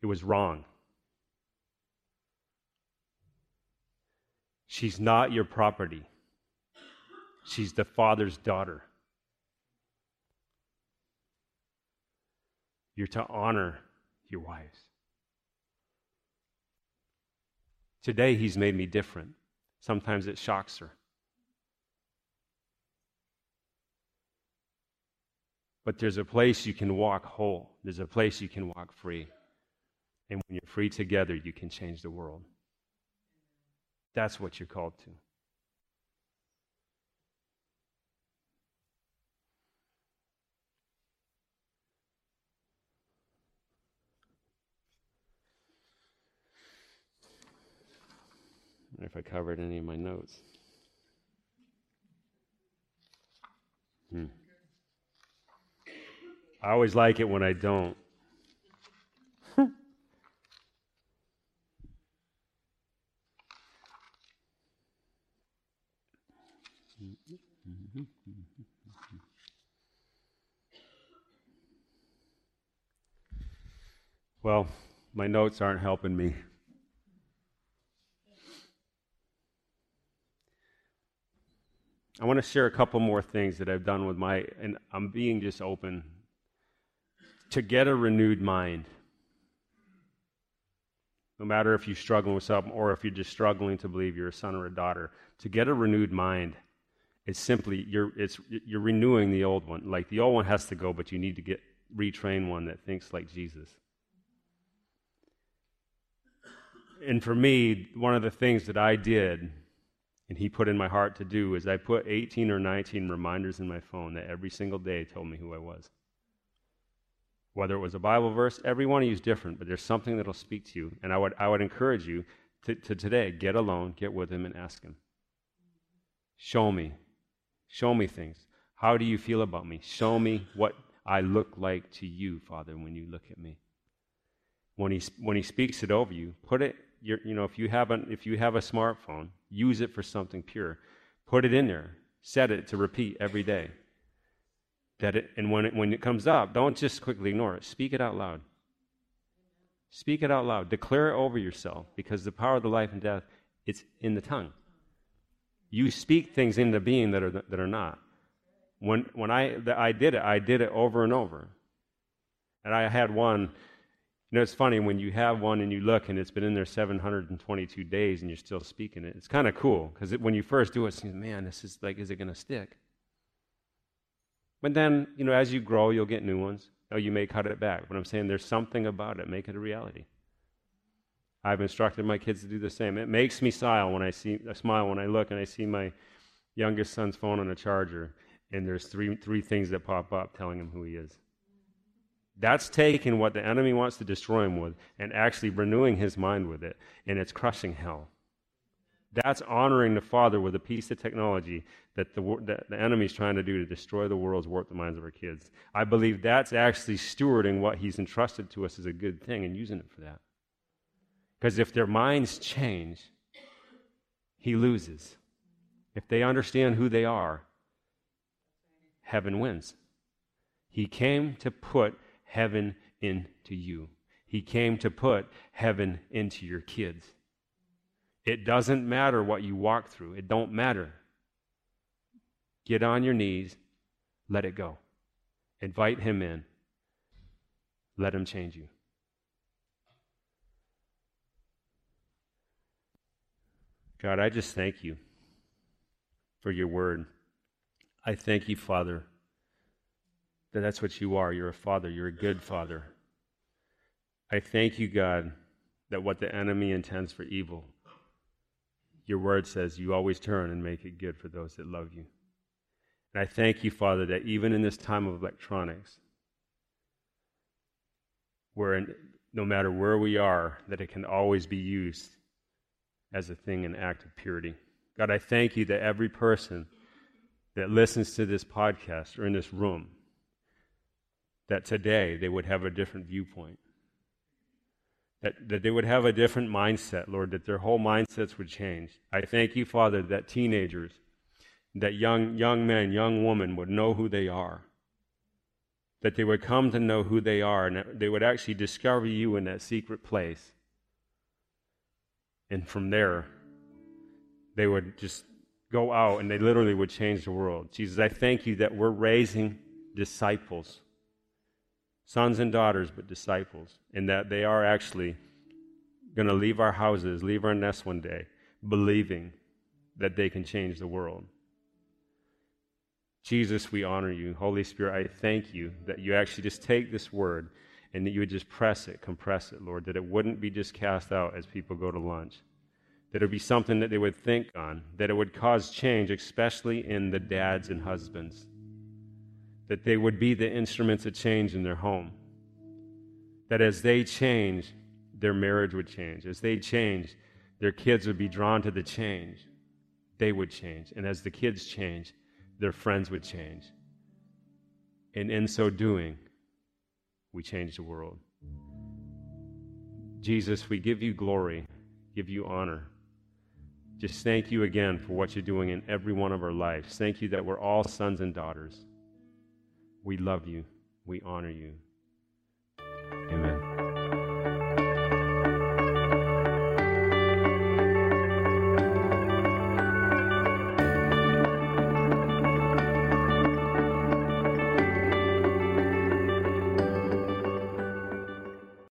[0.00, 0.64] It was wrong.
[4.66, 6.04] She's not your property.
[7.44, 8.82] She's the father's daughter.
[12.94, 13.80] You're to honor
[14.30, 14.78] your wives.
[18.02, 19.32] Today, he's made me different.
[19.86, 20.90] Sometimes it shocks her.
[25.84, 29.28] But there's a place you can walk whole, there's a place you can walk free.
[30.28, 32.42] And when you're free together, you can change the world.
[34.12, 35.10] That's what you're called to.
[49.00, 50.40] If I covered any of my notes.
[54.10, 54.26] Hmm.
[56.62, 57.96] I always like it when I don't.
[74.42, 74.68] Well,
[75.12, 76.36] my notes aren't helping me.
[82.18, 85.08] I want to share a couple more things that I've done with my, and I'm
[85.08, 86.02] being just open
[87.50, 88.86] to get a renewed mind.
[91.38, 94.28] No matter if you're struggling with something or if you're just struggling to believe you're
[94.28, 95.10] a son or a daughter,
[95.40, 96.56] to get a renewed mind,
[97.26, 99.82] it's simply you're, it's, you're renewing the old one.
[99.84, 101.60] Like the old one has to go, but you need to get
[101.94, 103.68] retrain one that thinks like Jesus.
[107.06, 109.50] and for me, one of the things that I did
[110.28, 113.60] and he put in my heart to do is I put 18 or 19 reminders
[113.60, 115.88] in my phone that every single day told me who I was.
[117.54, 120.16] Whether it was a Bible verse, every one of you is different, but there's something
[120.16, 120.96] that'll speak to you.
[121.02, 122.24] And I would, I would encourage you
[122.64, 124.96] to, to today get alone, get with him, and ask him.
[126.36, 126.92] Show me.
[127.68, 128.36] Show me things.
[128.74, 129.80] How do you feel about me?
[129.82, 130.74] Show me what
[131.06, 133.58] I look like to you, Father, when you look at me.
[134.74, 136.76] When he, when he speaks it over you, put it
[137.06, 140.78] you know, if you, haven't, if you have a smartphone, use it for something pure.
[141.26, 141.96] Put it in there.
[142.22, 143.70] Set it to repeat every day.
[144.98, 147.64] That it, and when it, when it comes up, don't just quickly ignore it.
[147.64, 148.40] Speak it out loud.
[149.90, 150.68] Speak it out loud.
[150.68, 153.22] Declare it over yourself because the power of the life and death,
[153.66, 154.52] it's in the tongue.
[155.70, 157.98] You speak things into being that are, that are not.
[158.78, 161.48] When, when I, I did it, I did it over and over.
[162.64, 163.50] And I had one
[164.36, 166.52] you know, it's funny when you have one and you look and it's been in
[166.52, 169.14] there 722 days and you're still speaking it.
[169.16, 172.10] It's kind of cool because when you first do it, man, this is like, is
[172.10, 172.76] it going to stick?
[174.60, 176.68] But then, you know, as you grow, you'll get new ones.
[176.92, 177.88] Oh, you may cut it back.
[177.88, 179.26] But I'm saying there's something about it.
[179.26, 180.04] Make it a reality.
[181.42, 182.98] I've instructed my kids to do the same.
[182.98, 185.64] It makes me smile when I see a smile when I look and I see
[185.64, 185.90] my
[186.56, 188.14] youngest son's phone on a charger,
[188.52, 191.16] and there's three three things that pop up telling him who he is.
[192.38, 196.48] That's taking what the enemy wants to destroy him with and actually renewing his mind
[196.48, 196.76] with it,
[197.06, 198.08] and it's crushing hell.
[199.12, 201.64] That's honoring the Father with a piece of technology
[201.94, 204.98] that the, that the enemy's trying to do to destroy the world's warp the minds
[204.98, 205.50] of our kids.
[205.74, 209.56] I believe that's actually stewarding what he's entrusted to us as a good thing and
[209.56, 210.20] using it for that.
[211.40, 213.00] Because if their minds change,
[214.36, 215.16] he loses.
[215.94, 217.42] If they understand who they are,
[219.00, 219.74] heaven wins.
[220.68, 223.88] He came to put heaven into you.
[224.26, 227.06] He came to put heaven into your kids.
[228.24, 230.14] It doesn't matter what you walk through.
[230.14, 230.92] It don't matter.
[232.64, 233.56] Get on your knees,
[234.28, 234.78] let it go.
[235.60, 236.44] Invite him in.
[237.96, 238.68] Let him change you.
[244.02, 244.96] God, I just thank you
[246.40, 247.06] for your word.
[248.04, 249.06] I thank you, Father
[250.56, 251.34] that that's what you are.
[251.34, 252.82] You're a father, you're a good father.
[254.32, 255.32] I thank you, God,
[255.90, 257.62] that what the enemy intends for evil,
[259.04, 262.06] your word says you always turn and make it good for those that love you.
[263.12, 265.98] And I thank you, Father, that even in this time of electronics,
[268.54, 268.80] where
[269.34, 272.16] no matter where we are, that it can always be used
[273.12, 274.54] as a thing, an act of purity.
[274.96, 276.64] God, I thank you that every person
[277.56, 279.88] that listens to this podcast or in this room
[281.48, 283.58] that today they would have a different viewpoint.
[285.22, 288.90] That, that they would have a different mindset, Lord, that their whole mindsets would change.
[289.12, 290.92] I thank you, Father, that teenagers,
[291.74, 294.62] that young, young men, young women would know who they are.
[296.02, 299.06] That they would come to know who they are, and that they would actually discover
[299.06, 300.52] you in that secret place.
[302.50, 303.26] And from there,
[304.54, 305.24] they would just
[305.72, 307.72] go out and they literally would change the world.
[307.72, 309.58] Jesus, I thank you that we're raising
[309.96, 310.80] disciples
[312.06, 315.16] sons and daughters, but disciples, and that they are actually
[316.14, 318.26] going to leave our houses, leave our nests one day,
[318.66, 319.32] believing
[319.98, 321.24] that they can change the world.
[323.24, 324.34] Jesus, we honor you.
[324.34, 327.50] Holy Spirit, I thank you that you actually just take this word
[327.92, 330.74] and that you would just press it, compress it, Lord, that it wouldn't be just
[330.74, 332.36] cast out as people go to lunch,
[333.12, 336.10] that it would be something that they would think on, that it would cause change,
[336.12, 338.46] especially in the dads and husbands
[339.68, 342.12] that they would be the instruments of change in their home.
[343.48, 344.72] That as they change,
[345.18, 346.26] their marriage would change.
[346.26, 347.16] As they change,
[347.60, 349.38] their kids would be drawn to the change.
[350.18, 350.92] They would change.
[350.96, 352.14] And as the kids change,
[352.58, 353.64] their friends would change.
[355.14, 356.18] And in so doing,
[357.32, 358.18] we change the world.
[360.20, 361.66] Jesus, we give you glory,
[362.14, 362.88] give you honor.
[363.98, 366.98] Just thank you again for what you're doing in every one of our lives.
[366.98, 368.84] Thank you that we're all sons and daughters.
[370.06, 370.64] We love you.
[371.04, 371.72] We honor you.
[373.32, 373.55] Amen.